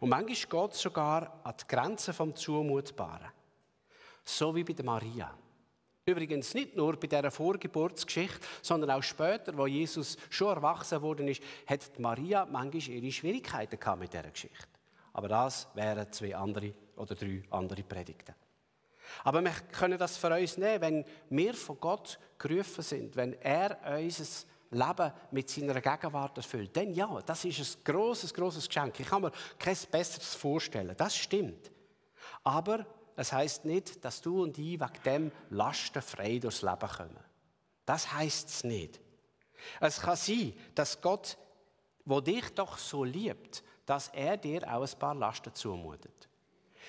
Und 0.00 0.10
manchmal 0.10 0.66
geht 0.66 0.74
es 0.74 0.80
sogar 0.80 1.40
an 1.44 1.54
die 1.60 1.66
Grenzen 1.66 2.14
vom 2.14 2.34
Zumutbaren. 2.34 3.30
So 4.24 4.54
wie 4.54 4.64
bei 4.64 4.72
der 4.72 4.84
Maria. 4.84 5.36
Übrigens 6.04 6.54
nicht 6.54 6.76
nur 6.76 6.96
bei 6.98 7.06
dieser 7.06 7.30
Vorgeburtsgeschichte, 7.30 8.40
sondern 8.60 8.90
auch 8.90 9.02
später, 9.02 9.56
wo 9.56 9.66
Jesus 9.66 10.16
schon 10.30 10.48
erwachsen 10.48 11.00
worden 11.00 11.28
ist, 11.28 11.42
hat 11.66 11.98
Maria 11.98 12.44
manchmal 12.44 12.96
ihre 12.96 13.12
Schwierigkeiten 13.12 13.78
gehabt 13.78 14.00
mit 14.00 14.12
dieser 14.12 14.30
Geschichte. 14.30 14.66
Aber 15.12 15.28
das 15.28 15.68
wären 15.74 16.10
zwei 16.12 16.34
andere 16.34 16.74
oder 16.96 17.14
drei 17.14 17.42
andere 17.50 17.82
Predigten. 17.84 18.34
Aber 19.24 19.42
wir 19.42 19.52
können 19.72 19.98
das 19.98 20.16
für 20.16 20.34
uns 20.34 20.56
nehmen, 20.56 20.80
wenn 20.80 21.04
wir 21.30 21.54
von 21.54 21.78
Gott 21.78 22.18
gerufen 22.38 22.82
sind, 22.82 23.14
wenn 23.14 23.34
er 23.34 23.78
unser 23.96 24.46
Leben 24.72 25.12
mit 25.30 25.50
seiner 25.50 25.80
Gegenwart 25.80 26.36
erfüllt, 26.36 26.76
dann 26.76 26.92
ja, 26.92 27.20
das 27.24 27.44
ist 27.44 27.78
ein 27.78 27.84
großes, 27.84 28.32
großes 28.32 28.66
Geschenk. 28.66 28.98
Ich 28.98 29.06
kann 29.06 29.22
mir 29.22 29.32
kein 29.58 29.76
besseres 29.90 30.34
vorstellen. 30.34 30.94
Das 30.96 31.16
stimmt. 31.16 31.70
Aber 32.42 32.86
es 33.14 33.32
heißt 33.32 33.64
nicht, 33.64 34.04
dass 34.04 34.20
du 34.20 34.42
und 34.42 34.56
ich 34.58 34.80
wegen 34.80 35.02
dem 35.04 35.32
lastenfrei 35.50 36.38
durchs 36.38 36.62
Leben 36.62 36.88
kommen. 36.88 37.24
Das 37.84 38.12
heißt 38.12 38.48
es 38.48 38.64
nicht. 38.64 39.00
Es 39.80 40.00
kann 40.00 40.16
sein, 40.16 40.54
dass 40.74 41.00
Gott, 41.00 41.36
wo 42.04 42.20
dich 42.20 42.48
doch 42.54 42.78
so 42.78 43.04
liebt, 43.04 43.62
dass 43.86 44.08
er 44.08 44.36
dir 44.36 44.62
auch 44.72 44.82
ein 44.82 44.98
paar 44.98 45.14
Lasten 45.14 45.54
zumutet. 45.54 46.28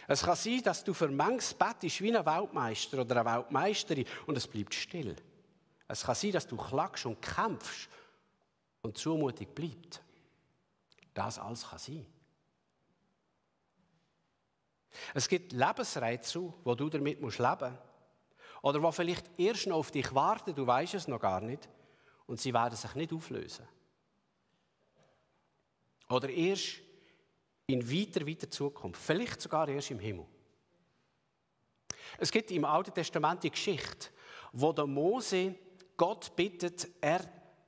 Es 0.07 0.23
kann 0.23 0.35
sein, 0.35 0.61
dass 0.63 0.83
du 0.83 0.93
für 0.93 1.09
manches 1.09 1.53
bettest 1.53 2.01
wie 2.01 2.15
ein 2.15 2.25
Weltmeister 2.25 3.01
oder 3.01 3.21
eine 3.21 3.29
Weltmeisterin 3.29 4.05
und 4.25 4.37
es 4.37 4.47
bleibt 4.47 4.73
still. 4.73 5.15
Es 5.93 6.03
kann 6.03 6.15
sein, 6.15 6.31
dass 6.31 6.47
du 6.47 6.57
klagst 6.57 7.05
und 7.05 7.21
kämpfst 7.21 7.87
und 8.81 8.97
zumutig 8.97 9.53
bleibt. 9.53 10.01
Das 11.13 11.37
alles 11.37 11.69
kann 11.69 11.77
sein. 11.77 12.03
Es 15.13 15.29
gibt 15.29 15.51
Lebensreize, 15.51 16.51
wo 16.63 16.73
du 16.73 16.89
damit 16.89 17.21
musst 17.21 17.37
leben 17.37 17.77
Oder 18.63 18.81
wo 18.81 18.91
vielleicht 18.91 19.39
erst 19.39 19.67
noch 19.67 19.75
auf 19.75 19.91
dich 19.91 20.11
warten, 20.15 20.55
du 20.55 20.65
weißt 20.65 20.95
es 20.95 21.07
noch 21.07 21.19
gar 21.19 21.41
nicht. 21.41 21.69
Und 22.25 22.41
sie 22.41 22.55
werden 22.55 22.75
sich 22.75 22.95
nicht 22.95 23.13
auflösen. 23.13 23.67
Oder 26.09 26.29
erst 26.29 26.81
in 27.67 27.87
weiter, 27.87 28.25
weiter 28.25 28.49
Zukunft. 28.49 28.99
Vielleicht 28.99 29.41
sogar 29.41 29.67
erst 29.67 29.91
im 29.91 29.99
Himmel. 29.99 30.25
Es 32.17 32.31
gibt 32.31 32.49
im 32.49 32.65
Alten 32.65 32.95
Testament 32.95 33.43
die 33.43 33.51
Geschichte, 33.51 34.09
wo 34.53 34.73
der 34.73 34.87
Mose 34.87 35.53
Gott 35.97 36.35
bittet, 36.35 36.87
er 37.01 37.21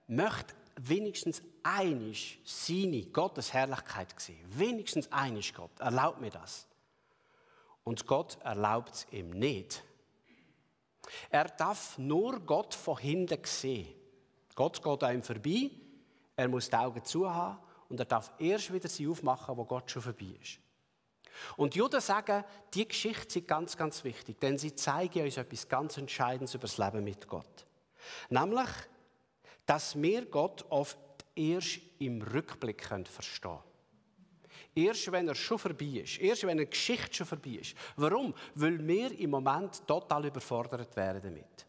möchte 0.07 0.53
wenigstens 0.77 1.41
einig 1.63 2.39
seine 2.43 3.05
Gottes 3.05 3.53
Herrlichkeit 3.53 4.13
sehen. 4.19 4.45
Wenigstens 4.49 5.11
einig 5.11 5.53
Gott. 5.53 5.71
Erlaubt 5.79 6.21
mir 6.21 6.31
das. 6.31 6.67
Und 7.83 8.05
Gott 8.05 8.37
erlaubt 8.43 8.93
es 8.93 9.07
ihm 9.11 9.29
nicht. 9.31 9.83
Er 11.29 11.45
darf 11.45 11.97
nur 11.97 12.39
Gott 12.39 12.73
von 12.73 12.97
hinten 12.97 13.39
sehen. 13.43 13.93
Gott 14.55 14.81
geht 14.81 15.03
an 15.03 15.15
ihm 15.15 15.23
vorbei, 15.23 15.69
er 16.35 16.47
muss 16.47 16.69
die 16.69 16.75
Augen 16.75 17.03
zu 17.03 17.29
haben 17.31 17.59
und 17.89 17.99
er 17.99 18.05
darf 18.05 18.31
erst 18.39 18.73
wieder 18.73 18.89
sie 18.89 19.07
aufmachen, 19.07 19.55
wo 19.55 19.65
Gott 19.65 19.91
schon 19.91 20.01
vorbei 20.01 20.37
ist. 20.41 20.59
Und 21.57 21.75
Juden 21.75 21.99
sagen, 21.99 22.43
die 22.73 22.87
Geschichte 22.87 23.39
ist 23.39 23.47
ganz, 23.47 23.75
ganz 23.75 24.03
wichtig, 24.03 24.39
denn 24.39 24.57
sie 24.57 24.73
zeigen 24.73 25.23
uns 25.23 25.37
etwas 25.37 25.67
ganz 25.67 25.97
Entscheidendes 25.97 26.55
über 26.55 26.67
das 26.67 26.77
Leben 26.77 27.03
mit 27.03 27.27
Gott. 27.27 27.65
Nämlich, 28.29 28.69
dass 29.65 29.99
wir 30.01 30.25
Gott 30.25 30.65
oft 30.69 30.97
erst 31.35 31.79
im 31.99 32.21
Rückblick 32.21 32.83
verstehen 32.83 33.39
können. 33.41 33.59
Erst 34.75 35.11
wenn 35.11 35.27
er 35.27 35.35
schon 35.35 35.57
vorbei 35.57 36.01
ist. 36.03 36.19
Erst 36.19 36.43
wenn 36.43 36.51
eine 36.51 36.65
Geschichte 36.65 37.13
schon 37.13 37.27
vorbei 37.27 37.59
ist. 37.61 37.75
Warum? 37.95 38.33
Weil 38.55 38.85
wir 38.85 39.17
im 39.19 39.29
Moment 39.29 39.87
total 39.87 40.25
überfordert 40.25 40.95
werden 40.95 41.21
damit. 41.23 41.65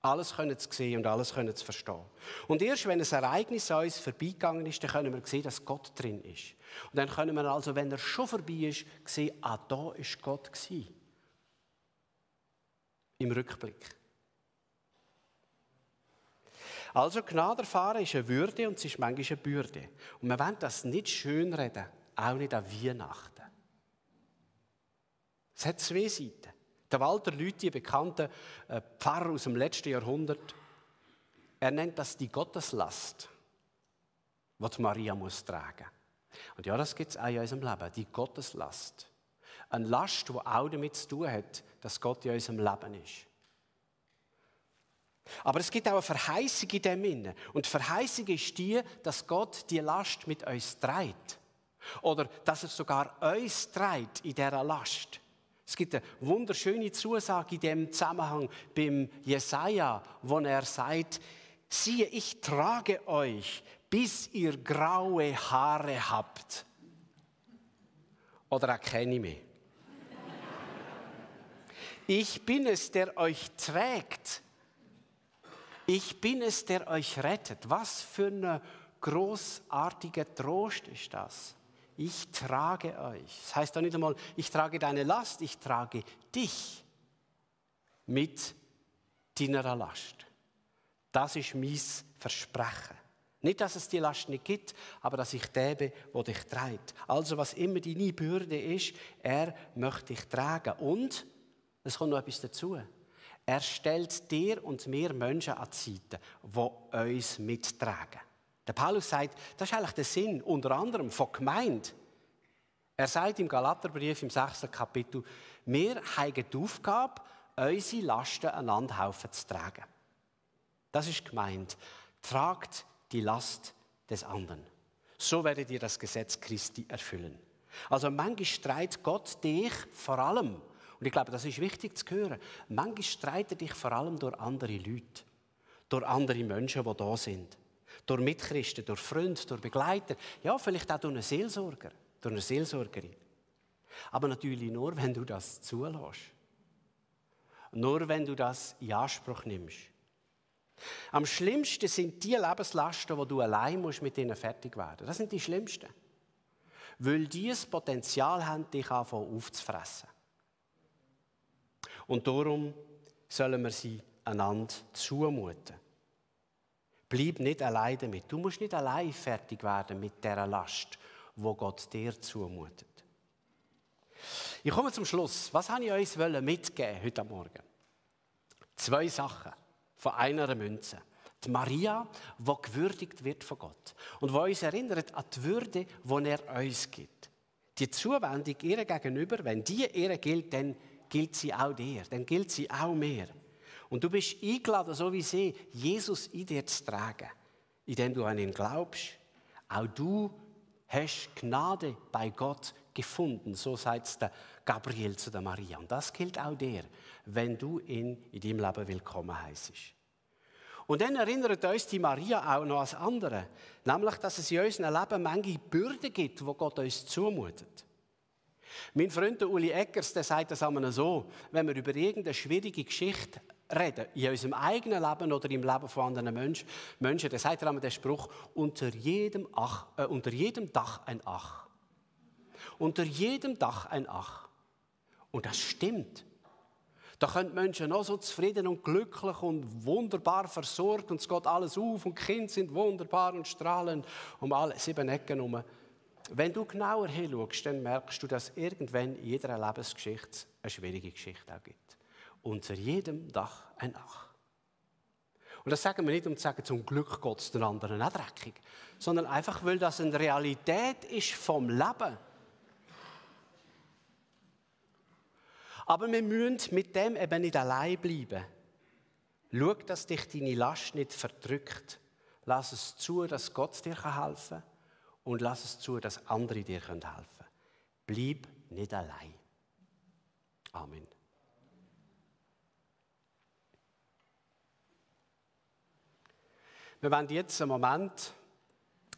Alles 0.00 0.34
können 0.34 0.56
zu 0.56 0.70
sehen 0.70 0.98
und 0.98 1.06
alles 1.06 1.34
können 1.34 1.54
zu 1.56 1.64
verstehen. 1.64 2.04
Und 2.46 2.62
erst 2.62 2.86
wenn 2.86 3.00
ein 3.00 3.06
Ereignis 3.10 3.70
an 3.70 3.84
uns 3.84 3.98
vorbeigegangen 3.98 4.64
ist, 4.66 4.82
dann 4.82 4.90
können 4.90 5.12
wir 5.12 5.26
sehen, 5.26 5.42
dass 5.42 5.64
Gott 5.64 5.90
drin 5.96 6.22
ist. 6.22 6.54
Und 6.92 6.96
dann 6.98 7.08
können 7.08 7.34
wir 7.34 7.44
also, 7.46 7.74
wenn 7.74 7.90
er 7.90 7.98
schon 7.98 8.28
vorbei 8.28 8.68
ist, 8.68 8.84
sehen, 9.04 9.36
ah, 9.40 9.58
da 9.58 9.92
ist 9.92 10.20
Gott. 10.22 10.50
Im 13.18 13.32
Rückblick. 13.32 13.97
Also 16.98 17.22
Gnade 17.22 17.60
erfahren 17.60 18.02
ist 18.02 18.16
eine 18.16 18.26
Würde 18.26 18.66
und 18.66 18.76
es 18.76 18.84
ist 18.84 18.98
manchmal 18.98 19.24
eine 19.24 19.36
Bürde. 19.36 19.88
Und 20.20 20.30
wir 20.30 20.36
wollen 20.36 20.56
das 20.58 20.82
nicht 20.82 21.08
schönreden, 21.08 21.86
auch 22.16 22.34
nicht 22.34 22.52
an 22.52 22.64
Weihnachten. 22.64 23.42
Es 25.54 25.64
hat 25.64 25.78
zwei 25.78 26.08
Seiten. 26.08 26.52
Der 26.90 26.98
Walter 26.98 27.30
Lüthi, 27.30 27.70
bekannter 27.70 28.28
äh, 28.66 28.80
Pfarrer 28.98 29.30
aus 29.30 29.44
dem 29.44 29.54
letzten 29.54 29.90
Jahrhundert, 29.90 30.56
er 31.60 31.70
nennt 31.70 31.96
das 32.00 32.16
die 32.16 32.28
Gotteslast, 32.28 33.28
die 34.58 34.82
Maria 34.82 35.14
muss 35.14 35.44
tragen. 35.44 35.86
Und 36.56 36.66
ja, 36.66 36.76
das 36.76 36.96
gibt 36.96 37.12
es 37.12 37.16
auch 37.16 37.28
in 37.28 37.38
unserem 37.38 37.62
Leben, 37.62 37.92
die 37.94 38.06
Gotteslast. 38.06 39.08
Eine 39.70 39.86
Last, 39.86 40.28
die 40.28 40.32
auch 40.32 40.68
damit 40.68 40.96
zu 40.96 41.06
tun 41.06 41.30
hat, 41.30 41.62
dass 41.80 42.00
Gott 42.00 42.24
in 42.24 42.32
unserem 42.32 42.58
Leben 42.58 42.94
ist. 43.04 43.27
Aber 45.44 45.60
es 45.60 45.70
gibt 45.70 45.86
auch 45.88 45.92
eine 45.92 46.02
Verheißung 46.02 46.70
in 46.70 46.82
dem 46.82 47.04
Inne. 47.04 47.34
Und 47.52 47.66
die 47.66 47.70
Verheißung 47.70 48.26
ist 48.28 48.56
die, 48.58 48.80
dass 49.02 49.26
Gott 49.26 49.64
die 49.70 49.80
Last 49.80 50.26
mit 50.26 50.46
uns 50.46 50.78
trägt. 50.78 51.38
Oder 52.02 52.26
dass 52.44 52.64
er 52.64 52.68
sogar 52.68 53.16
uns 53.22 53.70
trägt 53.70 54.24
in 54.24 54.34
dieser 54.34 54.64
Last. 54.64 55.20
Es 55.66 55.76
gibt 55.76 55.94
eine 55.94 56.04
wunderschöne 56.20 56.90
Zusage 56.90 57.56
in 57.56 57.60
dem 57.60 57.92
Zusammenhang 57.92 58.48
beim 58.74 59.08
Jesaja, 59.22 60.02
wo 60.22 60.38
er 60.38 60.64
sagt, 60.64 61.20
siehe, 61.68 62.06
ich 62.06 62.40
trage 62.40 63.06
euch, 63.06 63.62
bis 63.90 64.28
ihr 64.32 64.56
graue 64.56 65.36
Haare 65.36 66.10
habt. 66.10 66.64
Oder 68.48 68.68
erkenne 68.68 69.14
ich 69.14 69.20
mich? 69.20 69.42
Ich 72.06 72.46
bin 72.46 72.66
es, 72.66 72.90
der 72.90 73.14
euch 73.18 73.50
trägt. 73.58 74.42
Ich 75.88 76.20
bin 76.20 76.42
es, 76.42 76.64
der 76.64 76.86
euch 76.86 77.18
rettet. 77.18 77.68
Was 77.68 78.02
für 78.02 78.28
ein 78.28 78.60
großartiger 79.00 80.32
Trost 80.34 80.86
ist 80.86 81.12
das? 81.12 81.56
ich 81.98 82.28
trage 82.30 82.96
euch. 82.96 83.40
Das 83.42 83.56
heißt 83.56 83.76
doch 83.76 83.80
nicht 83.80 83.94
einmal, 83.94 84.14
ich 84.36 84.48
trage 84.50 84.78
deine 84.78 85.02
Last, 85.02 85.42
ich 85.42 85.58
trage 85.58 86.04
dich 86.34 86.84
mit 88.06 88.54
deiner 89.34 89.74
Last. 89.74 90.14
Das 91.10 91.34
ist 91.34 91.54
mein 91.56 91.78
Versprechen. 92.18 92.96
Nicht, 93.40 93.60
dass 93.60 93.74
es 93.74 93.88
die 93.88 93.98
Last 93.98 94.28
nicht 94.28 94.44
gibt, 94.44 94.74
aber 95.00 95.16
dass 95.16 95.34
ich 95.34 95.46
der 95.46 95.74
bin, 95.74 95.92
der 96.14 96.22
dich 96.22 96.46
trägt. 96.46 96.94
Also, 97.08 97.36
was 97.36 97.54
immer 97.54 97.80
deine 97.80 98.12
Bürde 98.12 98.60
ist, 98.60 98.94
er 99.22 99.54
möchte 99.74 100.14
dich 100.14 100.24
tragen. 100.26 100.78
Und, 100.78 101.26
es 101.82 101.98
kommt 101.98 102.10
noch 102.10 102.18
etwas 102.18 102.40
dazu, 102.40 102.80
er 103.48 103.62
stellt 103.62 104.30
dir 104.30 104.62
und 104.62 104.86
mir 104.88 105.14
Menschen 105.14 105.54
an 105.54 105.68
die 105.72 105.94
Seite, 105.94 106.20
die 106.42 107.14
uns 107.14 107.38
mittragen. 107.38 108.20
Der 108.66 108.74
Paulus 108.74 109.08
sagt, 109.08 109.38
das 109.56 109.70
ist 109.70 109.74
eigentlich 109.74 109.92
der 109.92 110.04
Sinn, 110.04 110.42
unter 110.42 110.72
anderem 110.72 111.10
von 111.10 111.32
Gemeinde. 111.32 111.88
Er 112.94 113.06
sagt 113.06 113.40
im 113.40 113.48
Galaterbrief 113.48 114.22
im 114.22 114.28
6. 114.28 114.66
Kapitel, 114.70 115.24
wir 115.64 115.94
haben 116.18 116.34
die 116.34 116.58
Aufgabe, 116.58 117.22
unsere 117.56 118.02
Lasten 118.02 118.48
einander 118.48 118.98
Haufen 118.98 119.32
zu 119.32 119.46
tragen. 119.46 119.84
Das 120.92 121.08
ist 121.08 121.24
gemeint. 121.24 121.78
Tragt 122.20 122.84
die 123.12 123.22
Last 123.22 123.72
des 124.10 124.24
anderen. 124.24 124.62
So 125.16 125.42
werdet 125.42 125.70
ihr 125.70 125.80
das 125.80 125.98
Gesetz 125.98 126.38
Christi 126.38 126.84
erfüllen. 126.86 127.38
Also 127.88 128.10
manchmal 128.10 128.44
streitet 128.44 129.02
Gott 129.02 129.42
dich 129.42 129.72
vor 129.92 130.18
allem, 130.18 130.60
und 131.00 131.06
ich 131.06 131.12
glaube, 131.12 131.30
das 131.30 131.44
ist 131.44 131.60
wichtig 131.60 131.96
zu 131.96 132.04
hören, 132.10 132.40
manchmal 132.68 133.02
streitet 133.02 133.60
dich 133.60 133.74
vor 133.74 133.92
allem 133.92 134.18
durch 134.18 134.38
andere 134.38 134.76
Leute, 134.76 135.22
durch 135.88 136.04
andere 136.04 136.42
Menschen, 136.44 136.84
die 136.84 136.94
da 136.96 137.16
sind 137.16 137.56
durch 138.08 138.20
Mitchristen, 138.20 138.84
durch 138.84 139.00
Freunde, 139.00 139.44
durch 139.46 139.60
Begleiter, 139.60 140.16
ja, 140.42 140.56
vielleicht 140.58 140.90
auch 140.90 140.98
durch 140.98 141.12
einen 141.12 141.22
Seelsorger, 141.22 141.90
durch 142.20 142.32
eine 142.32 142.40
Seelsorgerin. 142.40 143.14
Aber 144.10 144.28
natürlich 144.28 144.70
nur, 144.70 144.96
wenn 144.96 145.12
du 145.12 145.24
das 145.24 145.60
zulässt. 145.60 146.32
Nur 147.72 148.08
wenn 148.08 148.24
du 148.24 148.34
das 148.34 148.76
in 148.80 148.92
Anspruch 148.92 149.44
nimmst. 149.44 149.78
Am 151.10 151.26
schlimmsten 151.26 151.88
sind 151.88 152.22
die 152.22 152.36
Lebenslasten, 152.36 153.16
wo 153.16 153.24
du 153.24 153.40
allein 153.40 153.80
musst 153.80 154.00
mit 154.00 154.16
ihnen 154.16 154.36
fertig 154.36 154.76
werden. 154.76 155.06
Das 155.06 155.16
sind 155.16 155.30
die 155.32 155.40
schlimmsten. 155.40 155.88
Weil 157.00 157.26
die 157.26 157.48
das 157.48 157.66
Potenzial 157.66 158.46
haben, 158.46 158.70
dich 158.70 158.90
anfangen 158.90 159.36
aufzufressen. 159.36 160.08
Und 162.08 162.26
darum 162.26 162.74
sollen 163.28 163.62
wir 163.62 163.70
sie 163.70 164.02
einander 164.24 164.74
zumuten. 164.92 165.76
Bleib 167.08 167.38
nicht 167.40 167.62
allein 167.62 167.98
damit. 167.98 168.24
Du 168.28 168.38
musst 168.38 168.60
nicht 168.60 168.74
allein 168.74 169.12
fertig 169.12 169.62
werden 169.62 170.00
mit 170.00 170.22
der 170.24 170.46
Last, 170.46 170.98
wo 171.36 171.54
Gott 171.54 171.92
dir 171.92 172.20
zumutet. 172.20 172.86
Ich 174.64 174.72
komme 174.72 174.90
zum 174.90 175.04
Schluss. 175.04 175.52
Was 175.52 175.70
habe 175.70 175.84
ich 175.84 175.92
euch 175.92 176.16
mitgeben 176.40 177.02
heute 177.02 177.24
Morgen? 177.24 177.62
Zwei 178.76 179.08
Sachen 179.08 179.52
von 179.96 180.12
einer 180.14 180.54
Münze. 180.54 181.00
Die 181.44 181.50
Maria, 181.50 182.06
die 182.38 182.52
gewürdigt 182.62 183.22
wird 183.22 183.44
von 183.44 183.58
Gott 183.58 183.94
und 184.20 184.32
die 184.32 184.36
uns 184.36 184.62
erinnert 184.62 185.14
an 185.14 185.24
die 185.32 185.44
Würde, 185.44 185.86
die 185.86 186.28
er 186.28 186.56
uns 186.56 186.90
gibt. 186.90 187.30
Die 187.78 187.90
Zuwendung 187.90 188.56
ihr 188.62 188.84
gegenüber, 188.84 189.44
wenn 189.44 189.62
die 189.62 189.86
ihr 189.86 190.18
gilt, 190.18 190.52
dann 190.52 190.74
gilt 191.08 191.34
sie 191.34 191.52
auch 191.52 191.72
dir, 191.72 192.02
dann 192.10 192.24
gilt 192.24 192.50
sie 192.50 192.70
auch 192.70 192.94
mir. 192.94 193.28
Und 193.88 194.04
du 194.04 194.10
bist 194.10 194.36
eingeladen, 194.42 194.94
so 194.94 195.12
wie 195.12 195.22
sie, 195.22 195.54
Jesus 195.72 196.26
in 196.28 196.46
dir 196.46 196.64
zu 196.66 196.84
tragen, 196.84 197.28
indem 197.86 198.14
du 198.14 198.24
an 198.24 198.38
ihn 198.38 198.52
glaubst. 198.52 199.18
Auch 199.68 199.86
du 199.86 200.30
hast 200.88 201.34
Gnade 201.36 201.96
bei 202.12 202.30
Gott 202.30 202.74
gefunden, 202.92 203.54
so 203.54 203.76
sagt 203.76 204.20
der 204.20 204.32
Gabriel 204.64 205.16
zu 205.16 205.30
der 205.30 205.40
Maria. 205.40 205.78
Und 205.78 205.90
das 205.90 206.12
gilt 206.12 206.38
auch 206.38 206.54
dir, 206.54 206.84
wenn 207.26 207.56
du 207.56 207.78
ihn 207.80 208.24
in 208.32 208.40
deinem 208.40 208.58
Leben 208.58 208.88
willkommen 208.88 209.42
heißt. 209.42 209.72
Und 210.86 211.02
dann 211.02 211.16
erinnert 211.16 211.62
uns 211.64 211.86
die 211.86 211.98
Maria 211.98 212.56
auch 212.56 212.64
noch 212.64 212.78
an 212.78 212.82
das 212.82 212.94
andere, 212.94 213.46
nämlich, 213.84 214.14
dass 214.16 214.38
es 214.38 214.50
in 214.50 214.60
unserem 214.60 214.94
Leben 214.94 215.22
manche 215.22 215.58
Bürden 215.58 216.12
gibt, 216.12 216.44
wo 216.44 216.54
Gott 216.54 216.78
uns 216.78 217.04
zumutet. 217.04 217.84
Mein 218.94 219.10
Freund 219.10 219.42
Uli 219.42 219.70
Eckers, 219.70 220.12
der 220.12 220.24
sagt 220.24 220.50
das 220.50 220.62
einmal 220.62 220.90
so, 220.92 221.30
wenn 221.50 221.66
wir 221.66 221.74
über 221.74 221.94
irgendeine 221.94 222.34
schwierige 222.34 222.84
Geschichte 222.84 223.40
reden, 223.70 224.06
in 224.14 224.30
unserem 224.30 224.54
eigenen 224.54 225.02
Leben 225.02 225.32
oder 225.32 225.50
im 225.50 225.62
Leben 225.62 225.88
von 225.88 226.06
anderen 226.06 226.34
Menschen, 226.34 226.68
Menschen 227.00 227.30
dann 227.30 227.38
sagt 227.38 227.62
er 227.62 227.68
einmal 227.68 227.80
den 227.80 227.90
Spruch, 227.90 228.28
unter 228.54 228.88
jedem, 228.88 229.48
Ach, 229.54 229.86
äh, 229.96 230.04
unter 230.04 230.32
jedem 230.32 230.72
Dach 230.72 231.06
ein 231.06 231.20
Ach. 231.24 231.66
Unter 232.78 233.02
jedem 233.02 233.58
Dach 233.58 233.86
ein 233.86 234.08
Ach. 234.08 234.48
Und 235.30 235.46
das 235.46 235.58
stimmt. 235.58 236.24
Da 237.18 237.26
können 237.26 237.52
Menschen 237.52 237.88
noch 237.88 238.04
so 238.04 238.16
zufrieden 238.16 238.68
und 238.68 238.84
glücklich 238.84 239.42
und 239.42 239.84
wunderbar 239.84 240.46
versorgt 240.46 241.10
und 241.10 241.20
es 241.20 241.28
geht 241.28 241.46
alles 241.48 241.76
auf 241.76 242.06
und 242.06 242.16
die 242.16 242.24
Kinder 242.24 242.48
sind 242.48 242.72
wunderbar 242.72 243.34
und 243.34 243.46
strahlend 243.46 244.06
um 244.38 244.52
alle 244.52 244.78
sieben 244.78 245.08
Ecken 245.08 245.38
herum. 245.38 245.64
Wenn 246.30 246.52
du 246.52 246.64
genauer 246.64 247.08
hinschaust, 247.08 247.66
dann 247.66 247.82
merkst 247.82 248.22
du, 248.22 248.26
dass 248.26 248.52
irgendwann 248.56 249.16
in 249.16 249.24
jeder 249.24 249.58
Lebensgeschichte 249.58 250.46
eine 250.62 250.70
schwierige 250.70 251.10
Geschichte 251.10 251.54
auch 251.54 251.62
gibt 251.62 251.98
unter 252.42 252.74
jedem 252.74 253.30
Dach 253.32 253.64
ein 253.76 253.94
Ach. 253.96 254.28
Und 255.64 255.70
das 255.70 255.82
sagen 255.82 256.06
wir 256.06 256.14
nicht, 256.14 256.26
um 256.26 256.36
zu 256.36 256.42
sagen, 256.42 256.64
zum 256.64 256.86
Glück 256.86 257.20
es 257.36 257.50
den 257.50 257.62
anderen 257.62 258.00
auch 258.00 258.12
dreckig, 258.12 258.54
sondern 258.98 259.26
einfach, 259.26 259.64
weil 259.64 259.78
das 259.78 260.00
eine 260.00 260.18
Realität 260.18 261.04
ist 261.04 261.32
vom 261.32 261.68
Leben. 261.68 262.16
Aber 265.86 266.10
wir 266.10 266.22
müssen 266.22 266.74
mit 266.74 266.94
dem 266.94 267.16
eben 267.16 267.42
nicht 267.42 267.56
allein 267.56 267.98
bleiben. 267.98 268.44
Schau, 269.52 269.74
dass 269.74 270.06
dich 270.06 270.28
deine 270.28 270.54
Last 270.54 270.94
nicht 270.94 271.12
verdrückt. 271.12 271.98
Lass 272.44 272.72
es 272.72 272.96
zu, 272.96 273.26
dass 273.26 273.52
Gott 273.52 273.84
dir 273.84 273.94
helfen 274.04 274.62
kann 274.62 274.77
und 275.28 275.42
lass 275.42 275.62
es 275.62 275.78
zu, 275.78 276.00
dass 276.00 276.26
andere 276.26 276.62
dir 276.62 276.80
helfen 276.80 277.00
können. 277.00 277.26
Bleib 278.06 278.48
nicht 278.70 278.94
allein. 278.94 279.34
Amen. 280.72 281.06
Wir 287.00 287.10
wollen 287.10 287.28
jetzt 287.28 287.60
einen 287.60 287.68
Moment, 287.68 288.32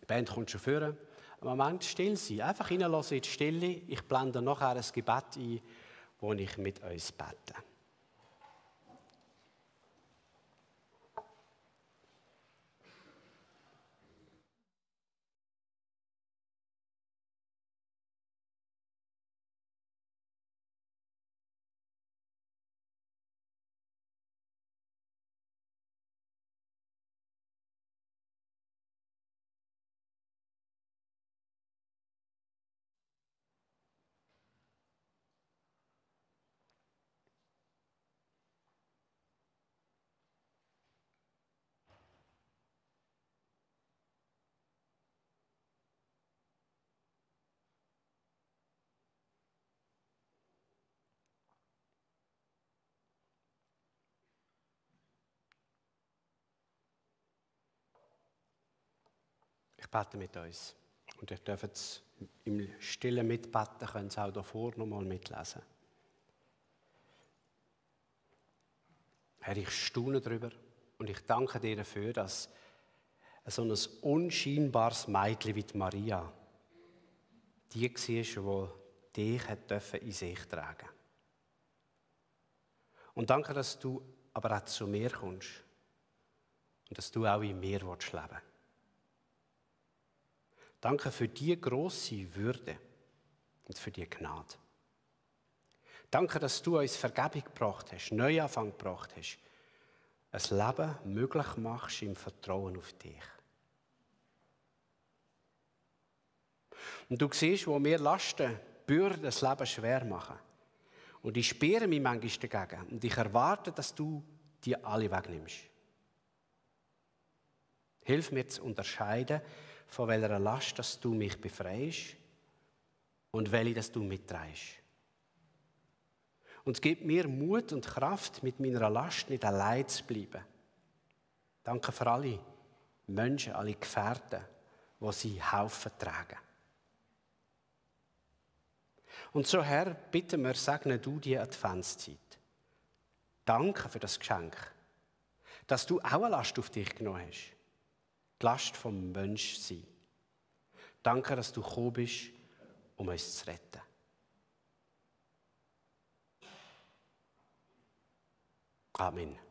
die 0.03 0.07
Band 0.07 0.29
kommt 0.29 0.51
schon 0.51 0.61
führen, 0.61 0.99
einen 1.41 1.57
Moment 1.57 1.85
still 1.85 2.17
sein. 2.17 2.41
Einfach 2.41 2.73
reinlassen 2.73 3.19
in 3.19 3.23
die 3.23 3.29
Stille. 3.29 3.67
Ich 3.69 4.03
blende 4.03 4.43
nachher 4.43 4.71
ein 4.71 4.85
Gebet 4.93 5.37
ein, 5.37 5.61
wo 6.19 6.33
ich 6.33 6.59
mit 6.59 6.83
uns 6.83 7.13
bete. 7.13 7.55
Bete 59.91 60.17
mit 60.17 60.37
uns. 60.37 60.75
Und 61.21 61.31
ihr 61.31 61.39
dürft 61.39 61.77
es 61.77 62.03
im 62.45 62.69
Stillen 62.81 63.27
mitbeten, 63.27 63.89
könnt 63.89 64.13
es 64.13 64.19
auch 64.19 64.33
davor 64.33 64.73
nochmal 64.77 65.05
mitlesen. 65.05 65.63
Herr, 69.41 69.57
ich 69.57 69.71
staune 69.71 70.21
darüber 70.21 70.51
und 70.99 71.09
ich 71.09 71.25
danke 71.27 71.59
dir 71.61 71.77
dafür, 71.77 72.13
dass 72.13 72.49
so 73.47 73.63
ein 73.63 73.75
unscheinbares 74.03 75.09
Mädchen 75.09 75.57
wie 75.57 75.67
Maria 75.75 76.31
die 77.73 77.93
war, 78.37 78.73
die 79.17 79.39
dich 79.39 79.95
in 80.03 80.13
sich 80.13 80.47
tragen 80.47 80.89
Und 83.15 83.31
danke, 83.31 83.55
dass 83.55 83.79
du 83.79 84.03
aber 84.35 84.57
auch 84.57 84.65
zu 84.65 84.87
mir 84.87 85.11
kommst 85.11 85.65
und 86.89 86.99
dass 86.99 87.11
du 87.11 87.27
auch 87.27 87.43
in 87.43 87.59
mir 87.59 87.81
leben 87.81 87.97
willst. 87.99 88.50
Danke 90.81 91.11
für 91.11 91.29
die 91.29 91.61
große 91.61 92.35
Würde 92.35 92.79
und 93.65 93.79
für 93.79 93.91
die 93.91 94.09
Gnade. 94.09 94.55
Danke, 96.11 96.39
dass 96.39 96.63
du 96.63 96.79
uns 96.79 96.97
Vergebung 96.97 97.45
gebracht 97.45 97.93
hast, 97.93 98.11
Neuanfang 98.11 98.71
gebracht 98.77 99.15
hast, 99.17 99.39
ein 100.33 100.59
Leben 100.59 100.97
möglich 101.05 101.57
machst 101.57 102.03
im 102.03 102.17
Vertrauen 102.17 102.77
auf 102.77 102.93
dich. 102.95 103.23
Und 107.09 107.21
du 107.21 107.29
siehst, 107.33 107.67
wo 107.67 107.79
mir 107.79 107.99
Lasten, 107.99 108.59
Bürden 108.87 109.23
das 109.23 109.43
Leben 109.43 109.67
schwer 109.67 110.05
machen. 110.05 110.39
Und 111.23 111.37
ich 111.37 111.49
sperre 111.49 111.87
mich 111.87 112.01
manchmal 112.01 112.49
dagegen. 112.49 112.89
Und 112.89 113.05
ich 113.05 113.17
erwarte, 113.17 113.71
dass 113.73 113.95
du 113.95 114.25
die 114.65 114.83
alle 114.83 115.11
wegnimmst. 115.11 115.59
Hilf 118.03 118.33
mir 118.33 118.49
zu 118.49 118.65
unterscheiden, 118.65 119.41
von 119.91 120.09
welcher 120.09 120.39
Last 120.39 120.79
dass 120.79 120.99
du 120.99 121.13
mich 121.13 121.39
befreist 121.41 122.17
und 123.33 123.51
welche 123.51 123.75
dass 123.75 123.91
du 123.91 124.03
mitträgst. 124.03 124.77
Und 126.65 126.77
es 126.77 126.81
gibt 126.81 127.05
mir 127.05 127.27
Mut 127.27 127.73
und 127.73 127.85
Kraft, 127.85 128.43
mit 128.43 128.61
meiner 128.61 128.89
Last 128.89 129.31
nicht 129.31 129.45
allein 129.45 129.89
zu 129.89 130.05
bleiben. 130.05 130.45
Danke 131.65 131.91
für 131.91 132.07
alle 132.07 132.39
Menschen, 133.07 133.53
alle 133.53 133.75
Gefährten, 133.75 134.45
die 135.01 135.13
sie 135.13 135.43
Haufen 135.43 135.93
tragen. 135.99 136.39
Und 139.33 139.47
so, 139.47 139.63
Herr, 139.63 139.95
bitte 139.95 140.37
wir, 140.39 140.55
segne 140.55 140.99
du 140.99 141.19
die 141.19 141.39
Adventszeit. 141.39 142.19
Danke 143.45 143.89
für 143.89 143.99
das 143.99 144.19
Geschenk, 144.19 144.57
dass 145.67 145.87
du 145.87 145.99
auch 146.01 146.13
eine 146.13 146.29
Last 146.29 146.59
auf 146.59 146.71
dich 146.71 146.95
genommen 146.95 147.27
hast 147.27 147.60
die 148.41 148.47
Last 148.47 148.77
vom 148.77 149.13
Menschsein. 149.13 149.87
Danke, 151.03 151.37
dass 151.37 151.53
du 151.53 151.63
gekommen 151.63 151.93
bist, 151.93 152.31
um 152.97 153.09
uns 153.09 153.37
zu 153.37 153.47
retten. 153.47 153.81
Amen. 158.95 159.50